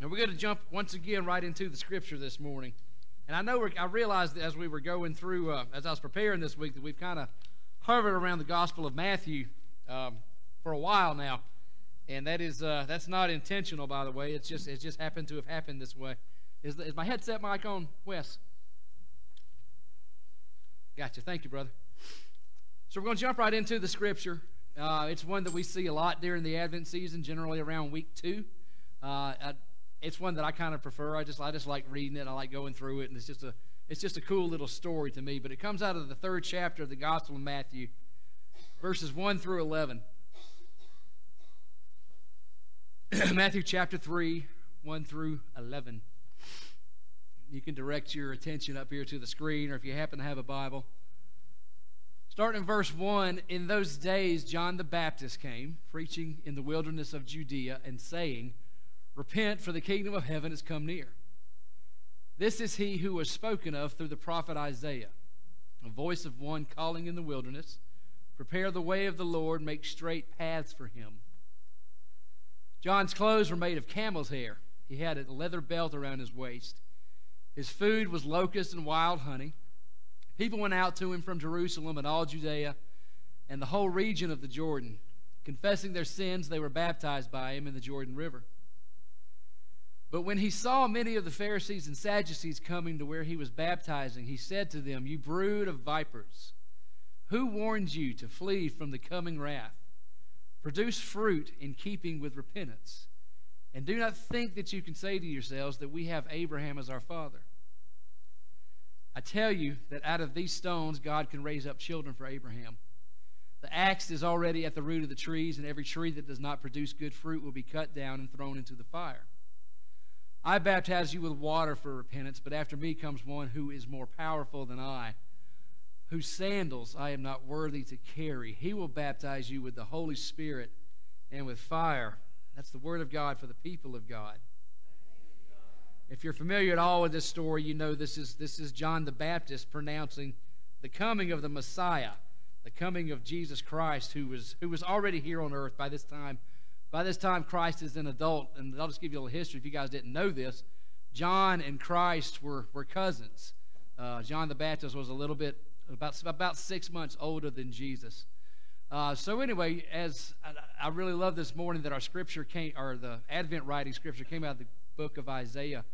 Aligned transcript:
And 0.00 0.10
we're 0.10 0.16
going 0.16 0.30
to 0.30 0.36
jump 0.36 0.60
once 0.70 0.94
again 0.94 1.26
right 1.26 1.44
into 1.44 1.68
the 1.68 1.76
scripture 1.76 2.16
this 2.16 2.40
morning. 2.40 2.72
And 3.28 3.36
I 3.36 3.42
know 3.42 3.68
I 3.78 3.84
realized 3.84 4.38
as 4.38 4.56
we 4.56 4.66
were 4.66 4.80
going 4.80 5.14
through, 5.14 5.52
uh, 5.52 5.64
as 5.74 5.84
I 5.84 5.90
was 5.90 6.00
preparing 6.00 6.40
this 6.40 6.56
week, 6.56 6.72
that 6.72 6.82
we've 6.82 6.98
kind 6.98 7.18
of 7.18 7.28
hovered 7.80 8.14
around 8.14 8.38
the 8.38 8.44
Gospel 8.44 8.86
of 8.86 8.94
Matthew 8.94 9.46
um, 9.90 10.16
for 10.62 10.72
a 10.72 10.78
while 10.78 11.14
now, 11.14 11.42
and 12.08 12.26
that 12.26 12.40
is 12.40 12.62
uh, 12.62 12.86
that's 12.88 13.08
not 13.08 13.28
intentional, 13.28 13.86
by 13.86 14.06
the 14.06 14.10
way. 14.10 14.32
It's 14.32 14.48
just 14.48 14.68
it's 14.68 14.82
just 14.82 14.98
happened 14.98 15.28
to 15.28 15.36
have 15.36 15.46
happened 15.46 15.82
this 15.82 15.94
way. 15.94 16.14
Is, 16.62 16.78
is 16.78 16.96
my 16.96 17.04
headset 17.04 17.42
mic 17.42 17.66
on, 17.66 17.88
Wes? 18.06 18.38
Gotcha. 20.96 21.20
Thank 21.20 21.44
you, 21.44 21.50
brother. 21.50 21.70
So 22.88 23.00
we're 23.00 23.04
going 23.04 23.16
to 23.16 23.20
jump 23.20 23.38
right 23.38 23.52
into 23.52 23.78
the 23.78 23.88
scripture. 23.88 24.40
Uh, 24.78 25.08
it's 25.10 25.24
one 25.24 25.44
that 25.44 25.52
we 25.52 25.62
see 25.62 25.86
a 25.86 25.92
lot 25.92 26.22
during 26.22 26.42
the 26.42 26.56
Advent 26.56 26.86
season, 26.88 27.22
generally 27.22 27.60
around 27.60 27.90
week 27.92 28.14
two. 28.14 28.44
Uh, 29.02 29.34
it's 30.02 30.18
one 30.18 30.34
that 30.34 30.44
I 30.44 30.50
kind 30.50 30.74
of 30.74 30.82
prefer. 30.82 31.16
I 31.16 31.24
just 31.24 31.40
I 31.40 31.50
just 31.50 31.66
like 31.66 31.84
reading 31.90 32.16
it. 32.16 32.26
I 32.26 32.32
like 32.32 32.50
going 32.50 32.74
through 32.74 33.00
it, 33.00 33.08
and 33.08 33.16
it's 33.16 33.26
just 33.26 33.42
a 33.42 33.54
it's 33.88 34.00
just 34.00 34.16
a 34.16 34.20
cool 34.20 34.48
little 34.48 34.68
story 34.68 35.10
to 35.12 35.22
me. 35.22 35.38
But 35.38 35.52
it 35.52 35.56
comes 35.56 35.82
out 35.82 35.96
of 35.96 36.08
the 36.08 36.14
third 36.14 36.44
chapter 36.44 36.82
of 36.82 36.88
the 36.88 36.96
Gospel 36.96 37.36
of 37.36 37.42
Matthew, 37.42 37.88
verses 38.80 39.12
one 39.12 39.38
through 39.38 39.60
eleven. 39.60 40.02
Matthew 43.34 43.62
chapter 43.62 43.98
three, 43.98 44.46
one 44.82 45.04
through 45.04 45.40
eleven. 45.56 46.00
You 47.50 47.60
can 47.60 47.74
direct 47.74 48.14
your 48.14 48.32
attention 48.32 48.76
up 48.76 48.92
here 48.92 49.04
to 49.04 49.18
the 49.18 49.26
screen, 49.26 49.70
or 49.70 49.74
if 49.74 49.84
you 49.84 49.92
happen 49.92 50.20
to 50.20 50.24
have 50.24 50.38
a 50.38 50.42
Bible. 50.42 50.86
Starting 52.28 52.60
in 52.60 52.66
verse 52.66 52.94
1, 52.94 53.42
in 53.48 53.66
those 53.66 53.96
days 53.96 54.44
John 54.44 54.76
the 54.76 54.84
Baptist 54.84 55.40
came, 55.40 55.78
preaching 55.90 56.38
in 56.44 56.54
the 56.54 56.62
wilderness 56.62 57.12
of 57.12 57.26
Judea, 57.26 57.80
and 57.84 58.00
saying, 58.00 58.54
Repent, 59.20 59.60
for 59.60 59.70
the 59.70 59.82
kingdom 59.82 60.14
of 60.14 60.24
heaven 60.24 60.50
has 60.50 60.62
come 60.62 60.86
near. 60.86 61.08
This 62.38 62.58
is 62.58 62.76
he 62.76 62.96
who 62.96 63.12
was 63.12 63.30
spoken 63.30 63.74
of 63.74 63.92
through 63.92 64.08
the 64.08 64.16
prophet 64.16 64.56
Isaiah, 64.56 65.10
a 65.84 65.90
voice 65.90 66.24
of 66.24 66.40
one 66.40 66.64
calling 66.64 67.04
in 67.04 67.16
the 67.16 67.22
wilderness, 67.22 67.80
Prepare 68.38 68.70
the 68.70 68.80
way 68.80 69.04
of 69.04 69.18
the 69.18 69.26
Lord, 69.26 69.60
make 69.60 69.84
straight 69.84 70.38
paths 70.38 70.72
for 70.72 70.86
him. 70.86 71.18
John's 72.80 73.12
clothes 73.12 73.50
were 73.50 73.58
made 73.58 73.76
of 73.76 73.86
camel's 73.86 74.30
hair. 74.30 74.56
He 74.88 74.96
had 74.96 75.18
a 75.18 75.30
leather 75.30 75.60
belt 75.60 75.92
around 75.94 76.20
his 76.20 76.34
waist. 76.34 76.80
His 77.54 77.68
food 77.68 78.08
was 78.08 78.24
locusts 78.24 78.72
and 78.72 78.86
wild 78.86 79.20
honey. 79.20 79.52
People 80.38 80.60
went 80.60 80.72
out 80.72 80.96
to 80.96 81.12
him 81.12 81.20
from 81.20 81.38
Jerusalem 81.38 81.98
and 81.98 82.06
all 82.06 82.24
Judea 82.24 82.74
and 83.50 83.60
the 83.60 83.66
whole 83.66 83.90
region 83.90 84.30
of 84.30 84.40
the 84.40 84.48
Jordan. 84.48 84.96
Confessing 85.44 85.92
their 85.92 86.06
sins, 86.06 86.48
they 86.48 86.58
were 86.58 86.70
baptized 86.70 87.30
by 87.30 87.52
him 87.52 87.66
in 87.66 87.74
the 87.74 87.80
Jordan 87.80 88.16
River. 88.16 88.44
But 90.10 90.22
when 90.22 90.38
he 90.38 90.50
saw 90.50 90.88
many 90.88 91.14
of 91.14 91.24
the 91.24 91.30
Pharisees 91.30 91.86
and 91.86 91.96
Sadducees 91.96 92.58
coming 92.58 92.98
to 92.98 93.06
where 93.06 93.22
he 93.22 93.36
was 93.36 93.50
baptizing, 93.50 94.26
he 94.26 94.36
said 94.36 94.70
to 94.70 94.80
them, 94.80 95.06
You 95.06 95.18
brood 95.18 95.68
of 95.68 95.80
vipers, 95.80 96.52
who 97.26 97.46
warned 97.46 97.94
you 97.94 98.12
to 98.14 98.28
flee 98.28 98.68
from 98.68 98.90
the 98.90 98.98
coming 98.98 99.38
wrath? 99.38 99.76
Produce 100.62 100.98
fruit 100.98 101.52
in 101.60 101.74
keeping 101.74 102.20
with 102.20 102.36
repentance. 102.36 103.06
And 103.72 103.86
do 103.86 103.96
not 103.96 104.16
think 104.16 104.56
that 104.56 104.72
you 104.72 104.82
can 104.82 104.94
say 104.94 105.18
to 105.18 105.26
yourselves 105.26 105.78
that 105.78 105.92
we 105.92 106.06
have 106.06 106.26
Abraham 106.28 106.76
as 106.76 106.90
our 106.90 107.00
father. 107.00 107.42
I 109.14 109.20
tell 109.20 109.52
you 109.52 109.76
that 109.90 110.04
out 110.04 110.20
of 110.20 110.34
these 110.34 110.52
stones 110.52 110.98
God 110.98 111.30
can 111.30 111.44
raise 111.44 111.68
up 111.68 111.78
children 111.78 112.14
for 112.14 112.26
Abraham. 112.26 112.78
The 113.60 113.72
axe 113.72 114.10
is 114.10 114.24
already 114.24 114.64
at 114.66 114.74
the 114.74 114.82
root 114.82 115.02
of 115.04 115.08
the 115.08 115.14
trees, 115.14 115.58
and 115.58 115.66
every 115.66 115.84
tree 115.84 116.10
that 116.12 116.26
does 116.26 116.40
not 116.40 116.62
produce 116.62 116.92
good 116.92 117.14
fruit 117.14 117.44
will 117.44 117.52
be 117.52 117.62
cut 117.62 117.94
down 117.94 118.18
and 118.18 118.32
thrown 118.32 118.56
into 118.56 118.74
the 118.74 118.84
fire. 118.84 119.26
I 120.44 120.58
baptize 120.58 121.12
you 121.12 121.20
with 121.20 121.32
water 121.32 121.76
for 121.76 121.94
repentance, 121.94 122.40
but 122.42 122.52
after 122.52 122.76
me 122.76 122.94
comes 122.94 123.26
one 123.26 123.48
who 123.48 123.70
is 123.70 123.86
more 123.86 124.06
powerful 124.06 124.64
than 124.64 124.78
I, 124.78 125.14
whose 126.08 126.26
sandals 126.26 126.96
I 126.98 127.10
am 127.10 127.22
not 127.22 127.46
worthy 127.46 127.82
to 127.84 127.96
carry. 127.96 128.56
He 128.58 128.72
will 128.72 128.88
baptize 128.88 129.50
you 129.50 129.60
with 129.60 129.74
the 129.74 129.84
Holy 129.84 130.14
Spirit 130.14 130.70
and 131.30 131.44
with 131.44 131.58
fire. 131.58 132.16
That's 132.56 132.70
the 132.70 132.78
word 132.78 133.00
of 133.00 133.10
God 133.10 133.38
for 133.38 133.46
the 133.46 133.54
people 133.54 133.94
of 133.94 134.08
God. 134.08 134.36
If 136.08 136.24
you're 136.24 136.32
familiar 136.32 136.72
at 136.72 136.78
all 136.78 137.02
with 137.02 137.12
this 137.12 137.26
story, 137.26 137.62
you 137.62 137.74
know 137.74 137.94
this 137.94 138.18
is, 138.18 138.34
this 138.34 138.58
is 138.58 138.72
John 138.72 139.04
the 139.04 139.12
Baptist 139.12 139.70
pronouncing 139.70 140.34
the 140.80 140.88
coming 140.88 141.30
of 141.30 141.42
the 141.42 141.48
Messiah, 141.48 142.12
the 142.64 142.70
coming 142.70 143.12
of 143.12 143.22
Jesus 143.22 143.62
Christ, 143.62 144.14
who 144.14 144.26
was, 144.26 144.56
who 144.60 144.68
was 144.68 144.82
already 144.82 145.20
here 145.20 145.40
on 145.40 145.52
earth 145.52 145.76
by 145.76 145.88
this 145.88 146.02
time 146.02 146.38
by 146.90 147.04
this 147.04 147.16
time, 147.16 147.44
Christ 147.44 147.82
is 147.82 147.96
an 147.96 148.08
adult, 148.08 148.48
and 148.56 148.74
I'll 148.80 148.88
just 148.88 149.00
give 149.00 149.12
you 149.12 149.20
a 149.20 149.22
little 149.22 149.38
history 149.38 149.58
if 149.58 149.64
you 149.64 149.70
guys 149.70 149.90
didn't 149.90 150.12
know 150.12 150.30
this. 150.30 150.64
John 151.12 151.60
and 151.60 151.78
Christ 151.78 152.42
were, 152.42 152.66
were 152.72 152.84
cousins. 152.84 153.52
Uh, 153.98 154.22
John 154.22 154.48
the 154.48 154.54
Baptist 154.54 154.96
was 154.96 155.08
a 155.08 155.12
little 155.14 155.36
bit, 155.36 155.56
about, 155.92 156.20
about 156.24 156.56
six 156.56 156.90
months 156.90 157.16
older 157.20 157.50
than 157.50 157.70
Jesus. 157.70 158.26
Uh, 158.90 159.14
so 159.14 159.40
anyway, 159.40 159.84
as 159.92 160.34
I, 160.44 160.86
I, 160.86 160.88
really 160.88 161.12
love 161.12 161.36
this 161.36 161.54
morning 161.54 161.82
that 161.82 161.92
our 161.92 162.00
scripture 162.00 162.42
came, 162.42 162.72
or 162.76 162.96
the 162.96 163.18
Advent 163.30 163.64
writing 163.64 163.92
scripture 163.92 164.24
came 164.24 164.42
out 164.42 164.52
of 164.52 164.58
the 164.58 164.66
book 164.96 165.16
of 165.16 165.28
Isaiah, 165.28 165.84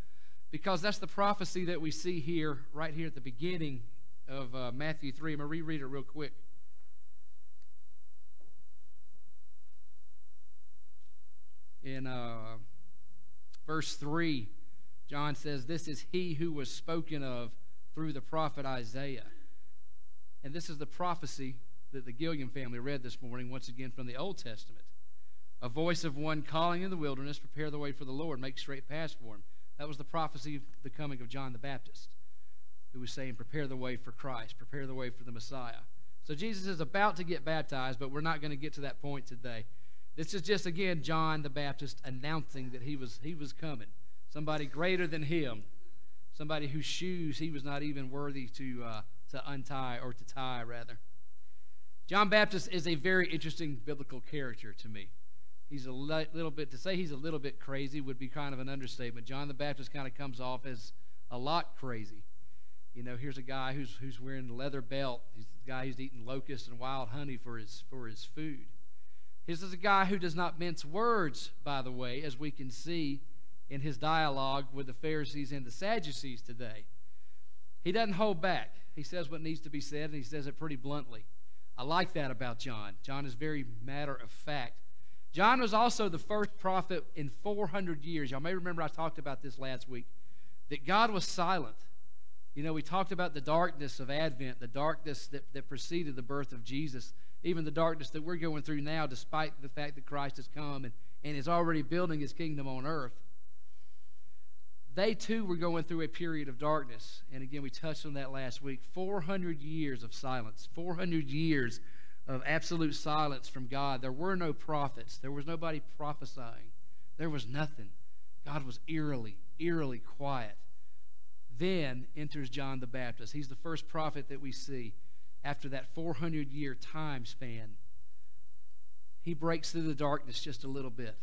because 0.50 0.80
that's 0.80 0.96
the 0.96 1.06
prophecy 1.06 1.66
that 1.66 1.78
we 1.78 1.90
see 1.90 2.20
here, 2.20 2.60
right 2.72 2.94
here 2.94 3.06
at 3.06 3.14
the 3.14 3.20
beginning 3.20 3.82
of 4.28 4.54
uh, 4.54 4.72
Matthew 4.72 5.12
3. 5.12 5.32
I'm 5.32 5.38
going 5.38 5.46
to 5.46 5.50
reread 5.50 5.82
it 5.82 5.86
real 5.86 6.02
quick. 6.02 6.32
In 11.86 12.06
uh, 12.06 12.56
verse 13.66 13.94
3, 13.94 14.48
John 15.08 15.36
says, 15.36 15.66
This 15.66 15.86
is 15.86 16.04
he 16.10 16.34
who 16.34 16.52
was 16.52 16.70
spoken 16.70 17.22
of 17.22 17.52
through 17.94 18.12
the 18.12 18.20
prophet 18.20 18.66
Isaiah. 18.66 19.26
And 20.42 20.52
this 20.52 20.68
is 20.68 20.78
the 20.78 20.86
prophecy 20.86 21.54
that 21.92 22.04
the 22.04 22.12
Gilliam 22.12 22.50
family 22.50 22.80
read 22.80 23.04
this 23.04 23.22
morning, 23.22 23.50
once 23.50 23.68
again 23.68 23.92
from 23.92 24.06
the 24.06 24.16
Old 24.16 24.36
Testament. 24.36 24.84
A 25.62 25.68
voice 25.68 26.02
of 26.02 26.16
one 26.16 26.42
calling 26.42 26.82
in 26.82 26.90
the 26.90 26.96
wilderness, 26.96 27.38
prepare 27.38 27.70
the 27.70 27.78
way 27.78 27.92
for 27.92 28.04
the 28.04 28.12
Lord, 28.12 28.40
make 28.40 28.58
straight 28.58 28.88
paths 28.88 29.16
for 29.18 29.36
him. 29.36 29.44
That 29.78 29.88
was 29.88 29.96
the 29.96 30.04
prophecy 30.04 30.56
of 30.56 30.62
the 30.82 30.90
coming 30.90 31.20
of 31.20 31.28
John 31.28 31.52
the 31.52 31.58
Baptist, 31.58 32.08
who 32.92 33.00
was 33.00 33.12
saying, 33.12 33.36
Prepare 33.36 33.68
the 33.68 33.76
way 33.76 33.96
for 33.96 34.10
Christ, 34.10 34.58
prepare 34.58 34.86
the 34.86 34.94
way 34.94 35.10
for 35.10 35.22
the 35.22 35.32
Messiah. 35.32 35.84
So 36.24 36.34
Jesus 36.34 36.66
is 36.66 36.80
about 36.80 37.16
to 37.16 37.24
get 37.24 37.44
baptized, 37.44 38.00
but 38.00 38.10
we're 38.10 38.20
not 38.20 38.40
going 38.40 38.50
to 38.50 38.56
get 38.56 38.72
to 38.74 38.80
that 38.80 39.00
point 39.00 39.26
today. 39.26 39.64
This 40.16 40.32
is 40.32 40.40
just 40.42 40.64
again 40.64 41.02
John 41.02 41.42
the 41.42 41.50
Baptist 41.50 42.00
announcing 42.04 42.70
that 42.70 42.82
he 42.82 42.96
was 42.96 43.20
he 43.22 43.34
was 43.34 43.52
coming. 43.52 43.88
Somebody 44.28 44.66
greater 44.66 45.06
than 45.06 45.22
him. 45.22 45.64
Somebody 46.32 46.68
whose 46.68 46.86
shoes 46.86 47.38
he 47.38 47.50
was 47.50 47.64
not 47.64 47.82
even 47.82 48.10
worthy 48.10 48.46
to 48.48 48.82
uh, 48.84 49.00
to 49.30 49.50
untie 49.50 49.98
or 50.02 50.12
to 50.14 50.24
tie 50.24 50.62
rather. 50.62 50.98
John 52.06 52.28
Baptist 52.28 52.68
is 52.72 52.86
a 52.86 52.94
very 52.94 53.28
interesting 53.28 53.80
biblical 53.84 54.20
character 54.20 54.72
to 54.72 54.88
me. 54.88 55.08
He's 55.68 55.86
a 55.86 55.92
little 55.92 56.50
bit 56.52 56.70
to 56.70 56.78
say 56.78 56.94
he's 56.94 57.10
a 57.10 57.16
little 57.16 57.40
bit 57.40 57.58
crazy 57.58 58.00
would 58.00 58.18
be 58.18 58.28
kind 58.28 58.54
of 58.54 58.60
an 58.60 58.68
understatement. 58.68 59.26
John 59.26 59.48
the 59.48 59.54
Baptist 59.54 59.92
kind 59.92 60.06
of 60.06 60.14
comes 60.14 60.40
off 60.40 60.64
as 60.64 60.92
a 61.30 61.36
lot 61.36 61.76
crazy. 61.76 62.22
You 62.94 63.02
know, 63.02 63.16
here's 63.16 63.36
a 63.36 63.42
guy 63.42 63.74
who's 63.74 63.96
who's 64.00 64.20
wearing 64.20 64.48
a 64.48 64.54
leather 64.54 64.80
belt. 64.80 65.20
He's 65.34 65.46
the 65.46 65.70
guy 65.70 65.86
who's 65.86 66.00
eating 66.00 66.24
locusts 66.24 66.68
and 66.68 66.78
wild 66.78 67.08
honey 67.10 67.36
for 67.36 67.58
his 67.58 67.84
for 67.90 68.06
his 68.06 68.24
food. 68.24 68.66
This 69.46 69.62
is 69.62 69.72
a 69.72 69.76
guy 69.76 70.06
who 70.06 70.18
does 70.18 70.34
not 70.34 70.58
mince 70.58 70.84
words, 70.84 71.50
by 71.62 71.80
the 71.82 71.92
way, 71.92 72.22
as 72.22 72.38
we 72.38 72.50
can 72.50 72.70
see 72.70 73.20
in 73.70 73.80
his 73.80 73.96
dialogue 73.96 74.66
with 74.72 74.86
the 74.86 74.92
Pharisees 74.92 75.52
and 75.52 75.64
the 75.64 75.70
Sadducees 75.70 76.42
today. 76.42 76.84
He 77.82 77.92
doesn't 77.92 78.14
hold 78.14 78.40
back. 78.40 78.74
He 78.96 79.02
says 79.02 79.30
what 79.30 79.40
needs 79.40 79.60
to 79.60 79.70
be 79.70 79.80
said, 79.80 80.10
and 80.10 80.14
he 80.14 80.22
says 80.22 80.46
it 80.46 80.58
pretty 80.58 80.76
bluntly. 80.76 81.24
I 81.78 81.84
like 81.84 82.14
that 82.14 82.30
about 82.30 82.58
John. 82.58 82.94
John 83.02 83.26
is 83.26 83.34
very 83.34 83.64
matter 83.84 84.14
of 84.14 84.30
fact. 84.30 84.74
John 85.32 85.60
was 85.60 85.74
also 85.74 86.08
the 86.08 86.18
first 86.18 86.56
prophet 86.58 87.04
in 87.14 87.30
400 87.42 88.02
years. 88.02 88.30
Y'all 88.30 88.40
may 88.40 88.54
remember 88.54 88.82
I 88.82 88.88
talked 88.88 89.18
about 89.18 89.42
this 89.42 89.58
last 89.58 89.88
week 89.88 90.06
that 90.70 90.86
God 90.86 91.10
was 91.10 91.24
silent. 91.24 91.76
You 92.54 92.62
know, 92.62 92.72
we 92.72 92.80
talked 92.80 93.12
about 93.12 93.34
the 93.34 93.40
darkness 93.42 94.00
of 94.00 94.10
Advent, 94.10 94.60
the 94.60 94.66
darkness 94.66 95.26
that, 95.28 95.44
that 95.52 95.68
preceded 95.68 96.16
the 96.16 96.22
birth 96.22 96.52
of 96.52 96.64
Jesus 96.64 97.12
even 97.42 97.64
the 97.64 97.70
darkness 97.70 98.10
that 98.10 98.22
we're 98.22 98.36
going 98.36 98.62
through 98.62 98.80
now, 98.80 99.06
despite 99.06 99.52
the 99.62 99.68
fact 99.68 99.94
that 99.96 100.06
Christ 100.06 100.36
has 100.36 100.48
come 100.48 100.84
and, 100.84 100.92
and 101.22 101.36
is 101.36 101.48
already 101.48 101.82
building 101.82 102.20
his 102.20 102.32
kingdom 102.32 102.66
on 102.66 102.86
earth. 102.86 103.12
They 104.94 105.14
too 105.14 105.44
were 105.44 105.56
going 105.56 105.84
through 105.84 106.02
a 106.02 106.08
period 106.08 106.48
of 106.48 106.58
darkness. 106.58 107.22
And 107.32 107.42
again, 107.42 107.62
we 107.62 107.68
touched 107.68 108.06
on 108.06 108.14
that 108.14 108.32
last 108.32 108.62
week 108.62 108.80
400 108.94 109.60
years 109.60 110.02
of 110.02 110.14
silence, 110.14 110.68
400 110.74 111.28
years 111.30 111.80
of 112.26 112.42
absolute 112.46 112.94
silence 112.94 113.48
from 113.48 113.66
God. 113.66 114.00
There 114.00 114.10
were 114.10 114.36
no 114.36 114.52
prophets, 114.52 115.18
there 115.18 115.30
was 115.30 115.46
nobody 115.46 115.82
prophesying, 115.98 116.72
there 117.18 117.30
was 117.30 117.46
nothing. 117.46 117.90
God 118.44 118.64
was 118.64 118.80
eerily, 118.88 119.36
eerily 119.58 119.98
quiet. 119.98 120.56
Then 121.58 122.06
enters 122.16 122.48
John 122.48 122.80
the 122.80 122.86
Baptist. 122.86 123.32
He's 123.32 123.48
the 123.48 123.56
first 123.56 123.88
prophet 123.88 124.28
that 124.28 124.40
we 124.40 124.52
see 124.52 124.94
after 125.44 125.68
that 125.68 125.94
400 125.94 126.50
year 126.50 126.74
time 126.74 127.24
span, 127.24 127.76
he 129.20 129.34
breaks 129.34 129.72
through 129.72 129.82
the 129.82 129.94
darkness 129.94 130.40
just 130.40 130.64
a 130.64 130.68
little 130.68 130.90
bit. 130.90 131.16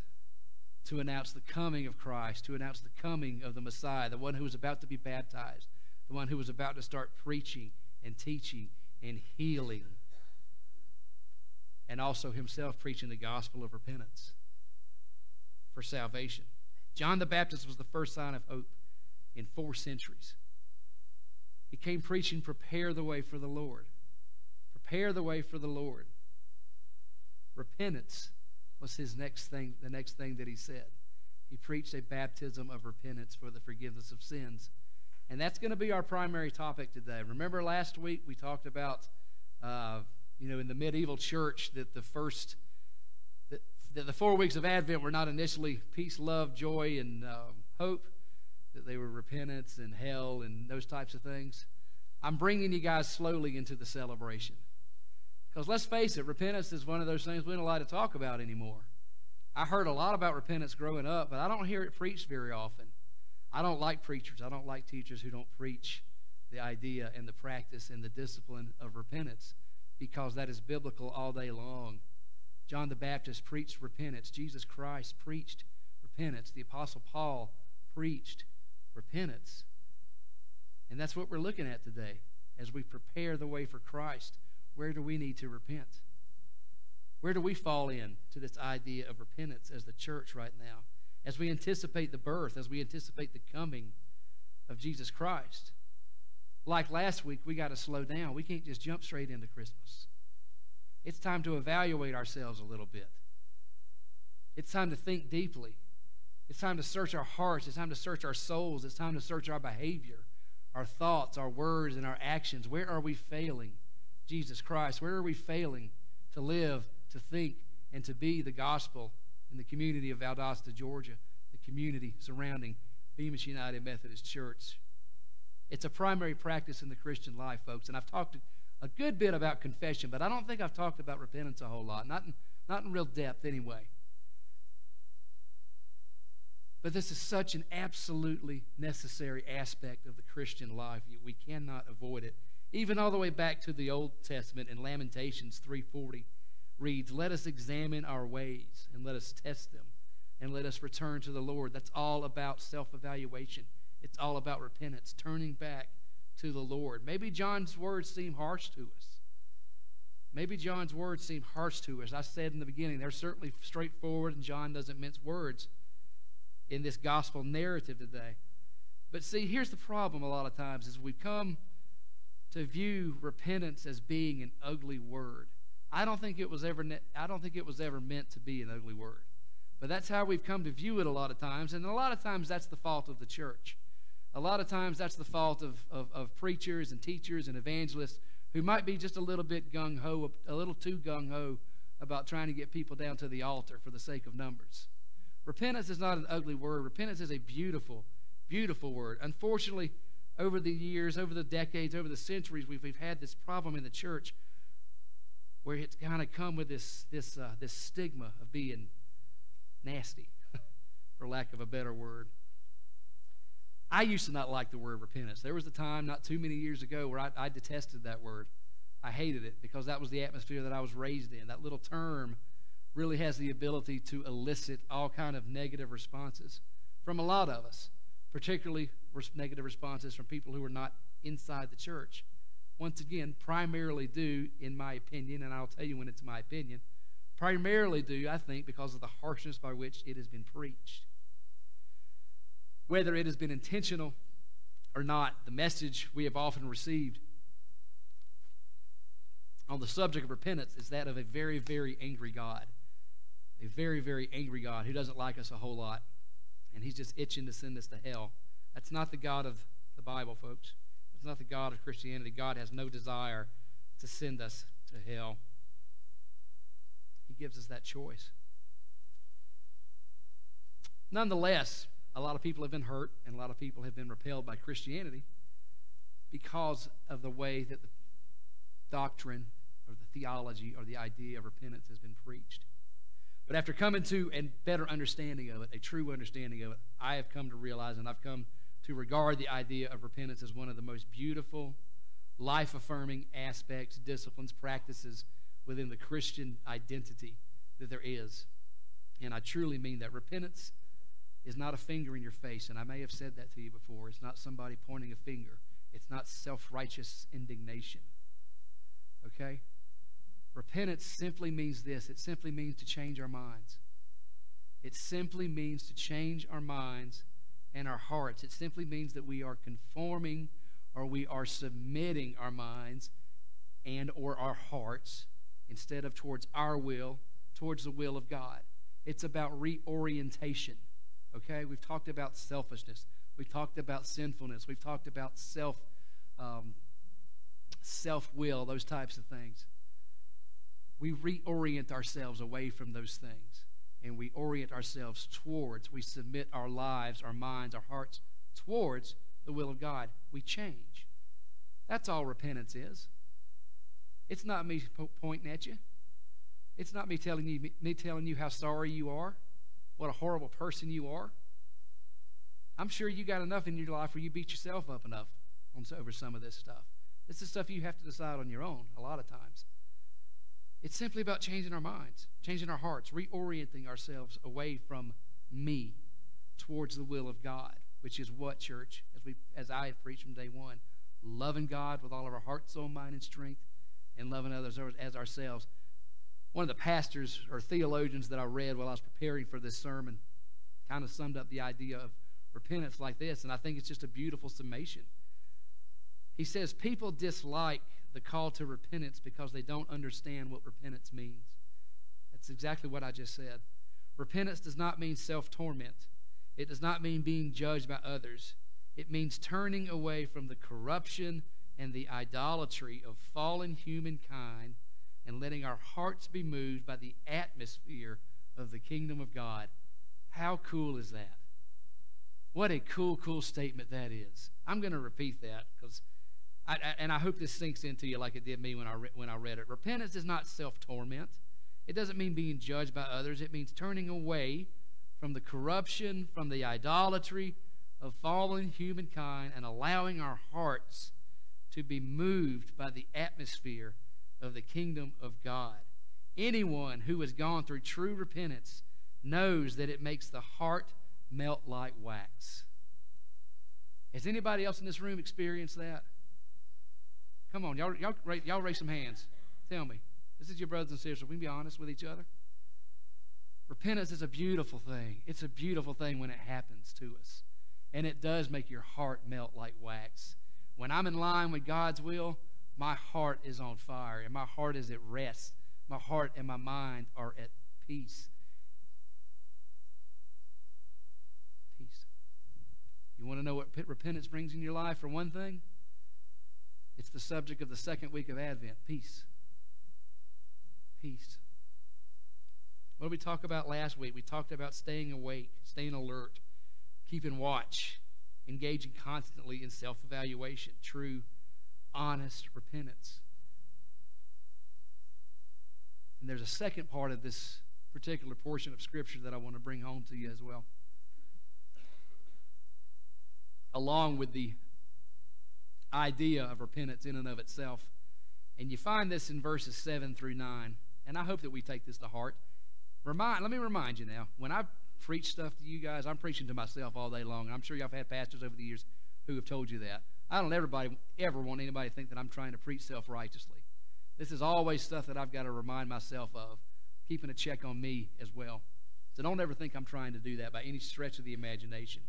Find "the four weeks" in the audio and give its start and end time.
44.05-44.55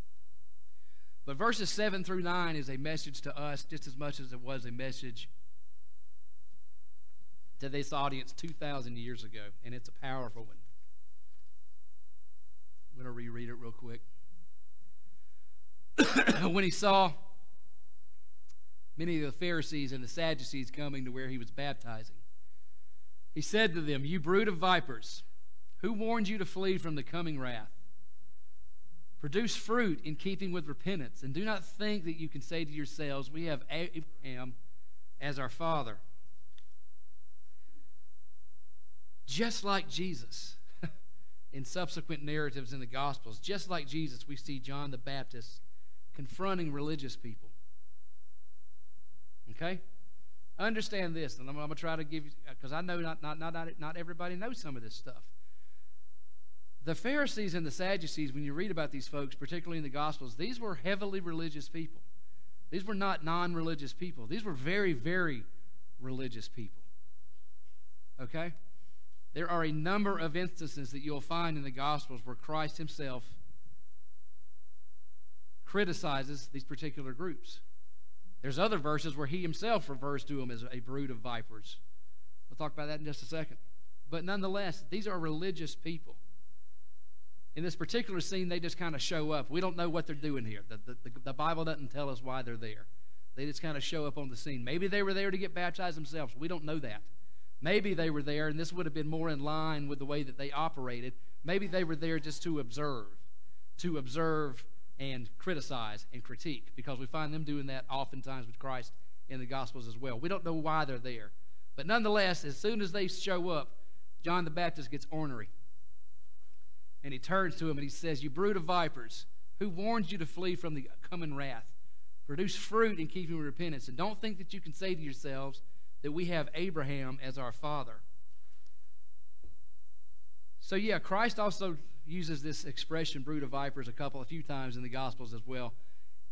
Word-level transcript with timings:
But 1.26 1.36
verses 1.36 1.70
7 1.70 2.04
through 2.04 2.22
9 2.22 2.56
is 2.56 2.68
a 2.68 2.76
message 2.76 3.22
to 3.22 3.38
us 3.38 3.64
just 3.64 3.86
as 3.86 3.96
much 3.96 4.20
as 4.20 4.32
it 4.32 4.40
was 4.40 4.66
a 4.66 4.72
message 4.72 5.28
to 7.60 7.68
this 7.68 7.92
audience 7.92 8.32
2,000 8.32 8.98
years 8.98 9.24
ago, 9.24 9.40
and 9.64 9.74
it's 9.74 9.88
a 9.88 9.92
powerful 9.92 10.44
one. 10.44 10.56
I'm 12.92 13.02
going 13.02 13.06
to 13.06 13.10
reread 13.10 13.48
it 13.48 13.54
real 13.54 13.72
quick. 13.72 14.02
when 16.50 16.64
he 16.64 16.70
saw 16.70 17.12
many 18.96 19.18
of 19.20 19.24
the 19.24 19.32
Pharisees 19.32 19.92
and 19.92 20.04
the 20.04 20.08
Sadducees 20.08 20.70
coming 20.70 21.06
to 21.06 21.10
where 21.10 21.28
he 21.28 21.38
was 21.38 21.50
baptizing, 21.50 22.16
he 23.34 23.40
said 23.40 23.74
to 23.74 23.80
them, 23.80 24.04
You 24.04 24.20
brood 24.20 24.46
of 24.46 24.58
vipers, 24.58 25.22
who 25.78 25.92
warned 25.92 26.28
you 26.28 26.38
to 26.38 26.44
flee 26.44 26.76
from 26.76 26.96
the 26.96 27.02
coming 27.02 27.38
wrath? 27.38 27.73
Produce 29.24 29.56
fruit 29.56 30.02
in 30.04 30.16
keeping 30.16 30.52
with 30.52 30.68
repentance, 30.68 31.22
and 31.22 31.32
do 31.32 31.46
not 31.46 31.64
think 31.64 32.04
that 32.04 32.20
you 32.20 32.28
can 32.28 32.42
say 32.42 32.62
to 32.62 32.70
yourselves, 32.70 33.30
We 33.30 33.46
have 33.46 33.62
Abraham 33.70 34.52
as 35.18 35.38
our 35.38 35.48
father. 35.48 35.96
Just 39.24 39.64
like 39.64 39.88
Jesus, 39.88 40.56
in 41.54 41.64
subsequent 41.64 42.22
narratives 42.22 42.74
in 42.74 42.80
the 42.80 42.86
Gospels, 42.86 43.38
just 43.38 43.70
like 43.70 43.86
Jesus, 43.86 44.28
we 44.28 44.36
see 44.36 44.58
John 44.58 44.90
the 44.90 44.98
Baptist 44.98 45.62
confronting 46.14 46.70
religious 46.70 47.16
people. 47.16 47.48
Okay? 49.52 49.80
Understand 50.58 51.16
this, 51.16 51.38
and 51.38 51.48
I'm, 51.48 51.56
I'm 51.56 51.68
going 51.68 51.70
to 51.70 51.76
try 51.76 51.96
to 51.96 52.04
give 52.04 52.26
you, 52.26 52.32
because 52.50 52.74
I 52.74 52.82
know 52.82 52.98
not, 52.98 53.22
not, 53.22 53.38
not, 53.38 53.54
not 53.78 53.96
everybody 53.96 54.36
knows 54.36 54.58
some 54.58 54.76
of 54.76 54.82
this 54.82 54.94
stuff. 54.94 55.22
The 56.84 56.94
Pharisees 56.94 57.54
and 57.54 57.66
the 57.66 57.70
Sadducees, 57.70 58.32
when 58.32 58.44
you 58.44 58.52
read 58.52 58.70
about 58.70 58.90
these 58.90 59.08
folks, 59.08 59.34
particularly 59.34 59.78
in 59.78 59.84
the 59.84 59.90
Gospels, 59.90 60.36
these 60.36 60.60
were 60.60 60.74
heavily 60.74 61.20
religious 61.20 61.68
people. 61.68 62.02
These 62.70 62.84
were 62.84 62.94
not 62.94 63.24
non 63.24 63.54
religious 63.54 63.92
people. 63.92 64.26
These 64.26 64.44
were 64.44 64.52
very, 64.52 64.92
very 64.92 65.44
religious 66.00 66.48
people. 66.48 66.82
Okay? 68.20 68.52
There 69.32 69.50
are 69.50 69.64
a 69.64 69.72
number 69.72 70.18
of 70.18 70.36
instances 70.36 70.90
that 70.92 71.00
you'll 71.00 71.20
find 71.20 71.56
in 71.56 71.64
the 71.64 71.70
Gospels 71.70 72.20
where 72.24 72.36
Christ 72.36 72.76
himself 72.76 73.24
criticizes 75.64 76.48
these 76.52 76.64
particular 76.64 77.12
groups. 77.12 77.60
There's 78.42 78.58
other 78.58 78.78
verses 78.78 79.16
where 79.16 79.26
he 79.26 79.40
himself 79.40 79.88
refers 79.88 80.22
to 80.24 80.36
them 80.36 80.50
as 80.50 80.64
a 80.70 80.80
brood 80.80 81.10
of 81.10 81.16
vipers. 81.16 81.78
We'll 82.48 82.56
talk 82.56 82.74
about 82.74 82.88
that 82.88 83.00
in 83.00 83.06
just 83.06 83.22
a 83.22 83.26
second. 83.26 83.56
But 84.10 84.24
nonetheless, 84.24 84.84
these 84.90 85.08
are 85.08 85.18
religious 85.18 85.74
people. 85.74 86.16
In 87.56 87.62
this 87.62 87.76
particular 87.76 88.20
scene, 88.20 88.48
they 88.48 88.58
just 88.58 88.78
kind 88.78 88.94
of 88.94 89.02
show 89.02 89.30
up. 89.30 89.50
We 89.50 89.60
don't 89.60 89.76
know 89.76 89.88
what 89.88 90.06
they're 90.06 90.16
doing 90.16 90.44
here. 90.44 90.62
The, 90.68 90.80
the, 90.86 90.96
the, 91.24 91.32
Bible 91.32 91.64
doesn't 91.64 91.92
tell 91.92 92.10
us 92.10 92.22
why 92.22 92.42
they're 92.42 92.56
there. 92.56 92.86
They 93.36 93.46
just 93.46 93.62
kind 93.62 93.76
of 93.76 93.84
show 93.84 94.06
up 94.06 94.18
on 94.18 94.28
the 94.28 94.36
scene. 94.36 94.64
Maybe 94.64 94.88
they 94.88 95.02
were 95.02 95.14
there 95.14 95.30
to 95.30 95.38
get 95.38 95.54
baptized 95.54 95.96
themselves. 95.96 96.34
We 96.36 96.48
don't 96.48 96.64
know 96.64 96.78
that. 96.80 97.02
Maybe 97.60 97.94
they 97.94 98.10
were 98.10 98.22
there, 98.22 98.48
and 98.48 98.58
this 98.58 98.72
would 98.72 98.86
have 98.86 98.94
been 98.94 99.08
more 99.08 99.28
in 99.28 99.42
line 99.42 99.88
with 99.88 99.98
the 99.98 100.04
way 100.04 100.22
that 100.24 100.36
they 100.36 100.50
operated. 100.50 101.14
Maybe 101.44 101.66
they 101.66 101.84
were 101.84 101.96
there 101.96 102.18
just 102.18 102.42
to 102.42 102.58
observe, 102.58 103.06
to 103.78 103.98
observe 103.98 104.64
and 104.98 105.30
criticize 105.38 106.06
and 106.12 106.22
critique, 106.22 106.72
because 106.76 106.98
we 106.98 107.06
find 107.06 107.32
them 107.32 107.44
doing 107.44 107.66
that 107.66 107.84
oftentimes 107.88 108.46
with 108.46 108.58
Christ 108.58 108.92
in 109.28 109.40
the 109.40 109.46
Gospels 109.46 109.88
as 109.88 109.96
well. 109.96 110.18
We 110.18 110.28
don't 110.28 110.44
know 110.44 110.52
why 110.52 110.84
they're 110.84 110.98
there. 110.98 111.30
But 111.76 111.86
nonetheless, 111.86 112.44
as 112.44 112.56
soon 112.56 112.80
as 112.80 112.92
they 112.92 113.08
show 113.08 113.48
up, 113.50 113.70
John 114.22 114.44
the 114.44 114.50
Baptist 114.50 114.90
gets 114.90 115.06
ornery. 115.10 115.48
And 117.04 117.12
he 117.12 117.18
turns 117.18 117.56
to 117.56 117.70
him 117.70 117.76
and 117.76 117.84
he 117.84 117.90
says, 117.90 118.24
You 118.24 118.30
brood 118.30 118.56
of 118.56 118.64
vipers, 118.64 119.26
who 119.58 119.68
warns 119.68 120.10
you 120.10 120.18
to 120.18 120.26
flee 120.26 120.56
from 120.56 120.74
the 120.74 120.88
coming 121.08 121.36
wrath? 121.36 121.66
Produce 122.26 122.56
fruit 122.56 122.98
in 122.98 123.06
keeping 123.06 123.36
with 123.36 123.44
repentance. 123.44 123.88
And 123.88 123.96
don't 123.96 124.18
think 124.20 124.38
that 124.38 124.54
you 124.54 124.60
can 124.60 124.72
say 124.72 124.94
to 124.94 125.00
yourselves 125.00 125.60
that 126.02 126.12
we 126.12 126.26
have 126.26 126.48
Abraham 126.54 127.18
as 127.22 127.36
our 127.36 127.52
father. 127.52 128.00
So, 130.60 130.76
yeah, 130.76 130.98
Christ 130.98 131.38
also 131.38 131.76
uses 132.06 132.42
this 132.42 132.64
expression, 132.64 133.20
brood 133.22 133.42
of 133.42 133.50
vipers, 133.50 133.86
a 133.86 133.92
couple, 133.92 134.22
a 134.22 134.24
few 134.24 134.42
times 134.42 134.76
in 134.76 134.82
the 134.82 134.88
Gospels 134.88 135.34
as 135.34 135.46
well. 135.46 135.74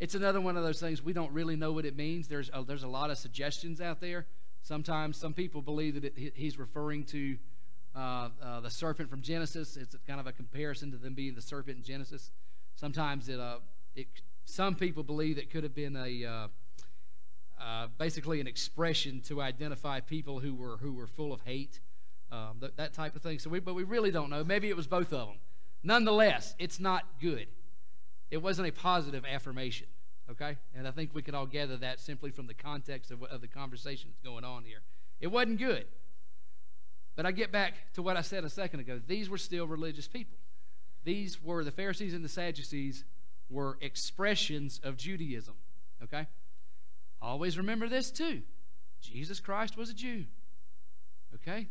It's 0.00 0.14
another 0.14 0.40
one 0.40 0.56
of 0.56 0.64
those 0.64 0.80
things 0.80 1.02
we 1.02 1.12
don't 1.12 1.32
really 1.32 1.54
know 1.54 1.72
what 1.72 1.84
it 1.84 1.96
means. 1.96 2.28
There's 2.28 2.50
a, 2.52 2.64
there's 2.64 2.82
a 2.82 2.88
lot 2.88 3.10
of 3.10 3.18
suggestions 3.18 3.80
out 3.80 4.00
there. 4.00 4.26
Sometimes 4.62 5.16
some 5.18 5.34
people 5.34 5.60
believe 5.60 5.94
that 6.00 6.04
it, 6.16 6.32
he's 6.34 6.58
referring 6.58 7.04
to 7.06 7.36
uh, 7.94 8.28
uh, 8.42 8.60
the 8.60 8.70
serpent 8.70 9.10
from 9.10 9.22
Genesis. 9.22 9.76
It's 9.76 9.96
kind 10.06 10.20
of 10.20 10.26
a 10.26 10.32
comparison 10.32 10.90
to 10.92 10.96
them 10.96 11.14
being 11.14 11.34
the 11.34 11.42
serpent 11.42 11.78
in 11.78 11.82
Genesis. 11.82 12.30
Sometimes 12.74 13.28
it, 13.28 13.38
uh, 13.38 13.58
it 13.94 14.06
some 14.44 14.74
people 14.74 15.02
believe 15.02 15.38
it 15.38 15.50
could 15.50 15.62
have 15.62 15.74
been 15.74 15.96
a 15.96 16.48
uh, 17.60 17.86
basically 17.98 18.40
an 18.40 18.46
expression 18.46 19.20
to 19.20 19.40
identify 19.40 20.00
people 20.00 20.40
who 20.40 20.54
were 20.54 20.78
who 20.78 20.92
were 20.92 21.06
full 21.06 21.32
of 21.32 21.42
hate, 21.42 21.80
um, 22.30 22.56
that, 22.60 22.76
that 22.76 22.92
type 22.92 23.14
of 23.14 23.22
thing. 23.22 23.38
So 23.38 23.50
we, 23.50 23.60
but 23.60 23.74
we 23.74 23.84
really 23.84 24.10
don't 24.10 24.30
know. 24.30 24.42
Maybe 24.42 24.68
it 24.68 24.76
was 24.76 24.86
both 24.86 25.12
of 25.12 25.28
them. 25.28 25.38
Nonetheless, 25.82 26.54
it's 26.58 26.80
not 26.80 27.04
good. 27.20 27.46
It 28.30 28.38
wasn't 28.38 28.68
a 28.68 28.72
positive 28.72 29.24
affirmation. 29.24 29.86
Okay? 30.30 30.56
And 30.74 30.88
I 30.88 30.90
think 30.90 31.10
we 31.12 31.22
can 31.22 31.34
all 31.34 31.46
gather 31.46 31.76
that 31.78 32.00
simply 32.00 32.30
from 32.30 32.46
the 32.46 32.54
context 32.54 33.10
of, 33.10 33.22
of 33.24 33.40
the 33.40 33.48
conversation 33.48 34.10
that's 34.10 34.20
going 34.20 34.44
on 34.44 34.64
here. 34.64 34.80
It 35.20 35.26
wasn't 35.26 35.58
good. 35.58 35.86
But 37.14 37.26
I 37.26 37.32
get 37.32 37.52
back 37.52 37.74
to 37.94 38.02
what 38.02 38.16
I 38.16 38.22
said 38.22 38.44
a 38.44 38.50
second 38.50 38.80
ago. 38.80 39.00
These 39.06 39.28
were 39.28 39.38
still 39.38 39.66
religious 39.66 40.08
people. 40.08 40.38
These 41.04 41.42
were 41.42 41.64
the 41.64 41.70
Pharisees 41.70 42.14
and 42.14 42.24
the 42.24 42.28
Sadducees 42.28 43.04
were 43.50 43.76
expressions 43.80 44.80
of 44.82 44.96
Judaism. 44.96 45.54
Okay? 46.02 46.26
Always 47.20 47.58
remember 47.58 47.88
this 47.88 48.10
too. 48.10 48.42
Jesus 49.00 49.40
Christ 49.40 49.76
was 49.76 49.90
a 49.90 49.94
Jew. 49.94 50.24
Okay? 51.34 51.66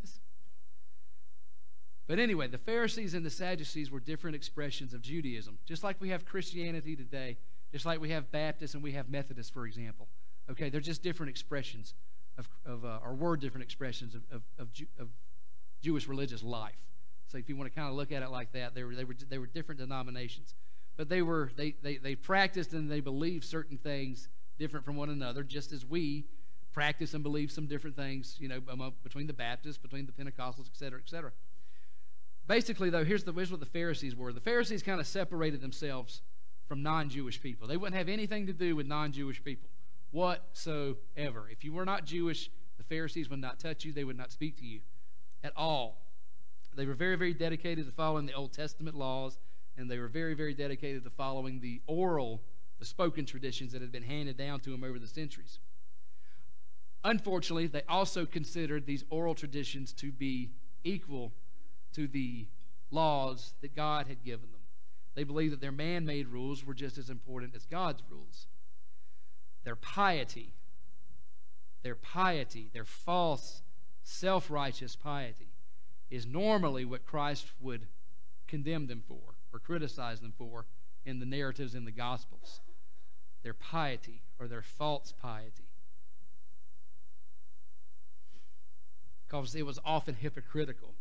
But 2.07 2.19
anyway, 2.19 2.47
the 2.47 2.57
Pharisees 2.57 3.13
and 3.13 3.25
the 3.25 3.29
Sadducees 3.29 3.89
were 3.89 3.99
different 3.99 4.35
expressions 4.35 4.93
of 4.93 5.01
Judaism. 5.01 5.57
Just 5.65 5.83
like 5.83 5.95
we 6.01 6.09
have 6.09 6.25
Christianity 6.25 6.95
today, 6.95 7.37
just 7.71 7.85
like 7.85 8.01
we 8.01 8.09
have 8.09 8.31
Baptists 8.31 8.73
and 8.73 8.83
we 8.83 8.91
have 8.91 9.09
Methodists, 9.09 9.51
for 9.51 9.65
example. 9.65 10.07
Okay, 10.49 10.69
they're 10.69 10.81
just 10.81 11.03
different 11.03 11.29
expressions 11.29 11.93
of, 12.37 12.49
of 12.65 12.83
uh, 12.83 12.99
or 13.03 13.13
were 13.13 13.37
different 13.37 13.63
expressions 13.63 14.13
of, 14.15 14.23
of, 14.31 14.41
of, 14.59 14.67
of 14.99 15.07
Jewish 15.81 16.07
religious 16.07 16.43
life. 16.43 16.75
So 17.27 17.37
if 17.37 17.47
you 17.47 17.55
want 17.55 17.71
to 17.71 17.75
kind 17.75 17.89
of 17.89 17.95
look 17.95 18.11
at 18.11 18.23
it 18.23 18.29
like 18.29 18.51
that, 18.53 18.75
they 18.75 18.83
were, 18.83 18.93
they 18.93 19.03
were, 19.03 19.15
they 19.29 19.37
were 19.37 19.47
different 19.47 19.79
denominations. 19.79 20.53
But 20.97 21.09
they, 21.09 21.21
were, 21.21 21.51
they, 21.55 21.75
they, 21.81 21.97
they 21.97 22.15
practiced 22.15 22.73
and 22.73 22.91
they 22.91 22.99
believed 22.99 23.45
certain 23.45 23.77
things 23.77 24.27
different 24.59 24.85
from 24.85 24.97
one 24.97 25.09
another, 25.09 25.43
just 25.43 25.71
as 25.71 25.85
we 25.85 26.25
practice 26.73 27.13
and 27.13 27.23
believe 27.23 27.51
some 27.51 27.67
different 27.67 27.95
things, 27.95 28.35
you 28.39 28.47
know, 28.47 28.59
among, 28.69 28.93
between 29.03 29.27
the 29.27 29.33
Baptists, 29.33 29.77
between 29.77 30.05
the 30.05 30.11
Pentecostals, 30.11 30.67
et 30.67 30.75
cetera, 30.75 30.99
et 30.99 31.09
cetera. 31.09 31.31
Basically, 32.47 32.89
though, 32.89 33.05
here's, 33.05 33.23
the, 33.23 33.31
here's 33.31 33.51
what 33.51 33.59
the 33.59 33.65
Pharisees 33.65 34.15
were. 34.15 34.33
The 34.33 34.41
Pharisees 34.41 34.83
kind 34.83 34.99
of 34.99 35.07
separated 35.07 35.61
themselves 35.61 36.21
from 36.67 36.83
non 36.83 37.09
Jewish 37.09 37.41
people. 37.41 37.67
They 37.67 37.77
wouldn't 37.77 37.97
have 37.97 38.09
anything 38.09 38.47
to 38.47 38.53
do 38.53 38.75
with 38.75 38.87
non 38.87 39.11
Jewish 39.11 39.43
people 39.43 39.69
whatsoever. 40.11 41.47
If 41.49 41.63
you 41.63 41.71
were 41.73 41.85
not 41.85 42.05
Jewish, 42.05 42.49
the 42.77 42.83
Pharisees 42.83 43.29
would 43.29 43.39
not 43.39 43.59
touch 43.59 43.85
you, 43.85 43.93
they 43.93 44.03
would 44.03 44.17
not 44.17 44.31
speak 44.31 44.57
to 44.57 44.65
you 44.65 44.81
at 45.43 45.53
all. 45.55 46.01
They 46.75 46.85
were 46.85 46.93
very, 46.93 47.15
very 47.15 47.33
dedicated 47.33 47.85
to 47.85 47.91
following 47.91 48.25
the 48.25 48.33
Old 48.33 48.53
Testament 48.53 48.95
laws, 48.95 49.39
and 49.77 49.89
they 49.89 49.97
were 49.97 50.07
very, 50.07 50.33
very 50.33 50.53
dedicated 50.53 51.03
to 51.03 51.09
following 51.09 51.59
the 51.59 51.81
oral, 51.87 52.41
the 52.79 52.85
spoken 52.85 53.25
traditions 53.25 53.73
that 53.73 53.81
had 53.81 53.91
been 53.91 54.03
handed 54.03 54.37
down 54.37 54.59
to 54.61 54.69
them 54.69 54.83
over 54.83 54.99
the 54.99 55.07
centuries. 55.07 55.59
Unfortunately, 57.03 57.67
they 57.67 57.83
also 57.89 58.25
considered 58.25 58.85
these 58.85 59.03
oral 59.09 59.35
traditions 59.35 59.91
to 59.93 60.11
be 60.11 60.51
equal 60.83 61.33
to 61.93 62.07
the 62.07 62.47
laws 62.91 63.53
that 63.61 63.75
God 63.75 64.07
had 64.07 64.23
given 64.23 64.51
them. 64.51 64.61
They 65.15 65.23
believed 65.23 65.53
that 65.53 65.61
their 65.61 65.71
man 65.71 66.05
made 66.05 66.27
rules 66.27 66.63
were 66.63 66.73
just 66.73 66.97
as 66.97 67.09
important 67.09 67.55
as 67.55 67.65
God's 67.65 68.01
rules. 68.09 68.47
Their 69.63 69.75
piety, 69.75 70.53
their 71.83 71.95
piety, 71.95 72.69
their 72.73 72.85
false, 72.85 73.61
self 74.03 74.49
righteous 74.49 74.95
piety, 74.95 75.53
is 76.09 76.25
normally 76.25 76.85
what 76.85 77.05
Christ 77.05 77.47
would 77.59 77.87
condemn 78.47 78.87
them 78.87 79.01
for 79.07 79.35
or 79.53 79.59
criticize 79.59 80.19
them 80.19 80.33
for 80.37 80.65
in 81.05 81.19
the 81.19 81.25
narratives 81.25 81.75
in 81.75 81.85
the 81.85 81.91
Gospels. 81.91 82.61
Their 83.43 83.53
piety 83.53 84.21
or 84.39 84.47
their 84.47 84.61
false 84.61 85.13
piety. 85.19 85.69
Because 89.27 89.55
it 89.55 89.65
was 89.65 89.79
often 89.85 90.15
hypocritical. 90.15 90.93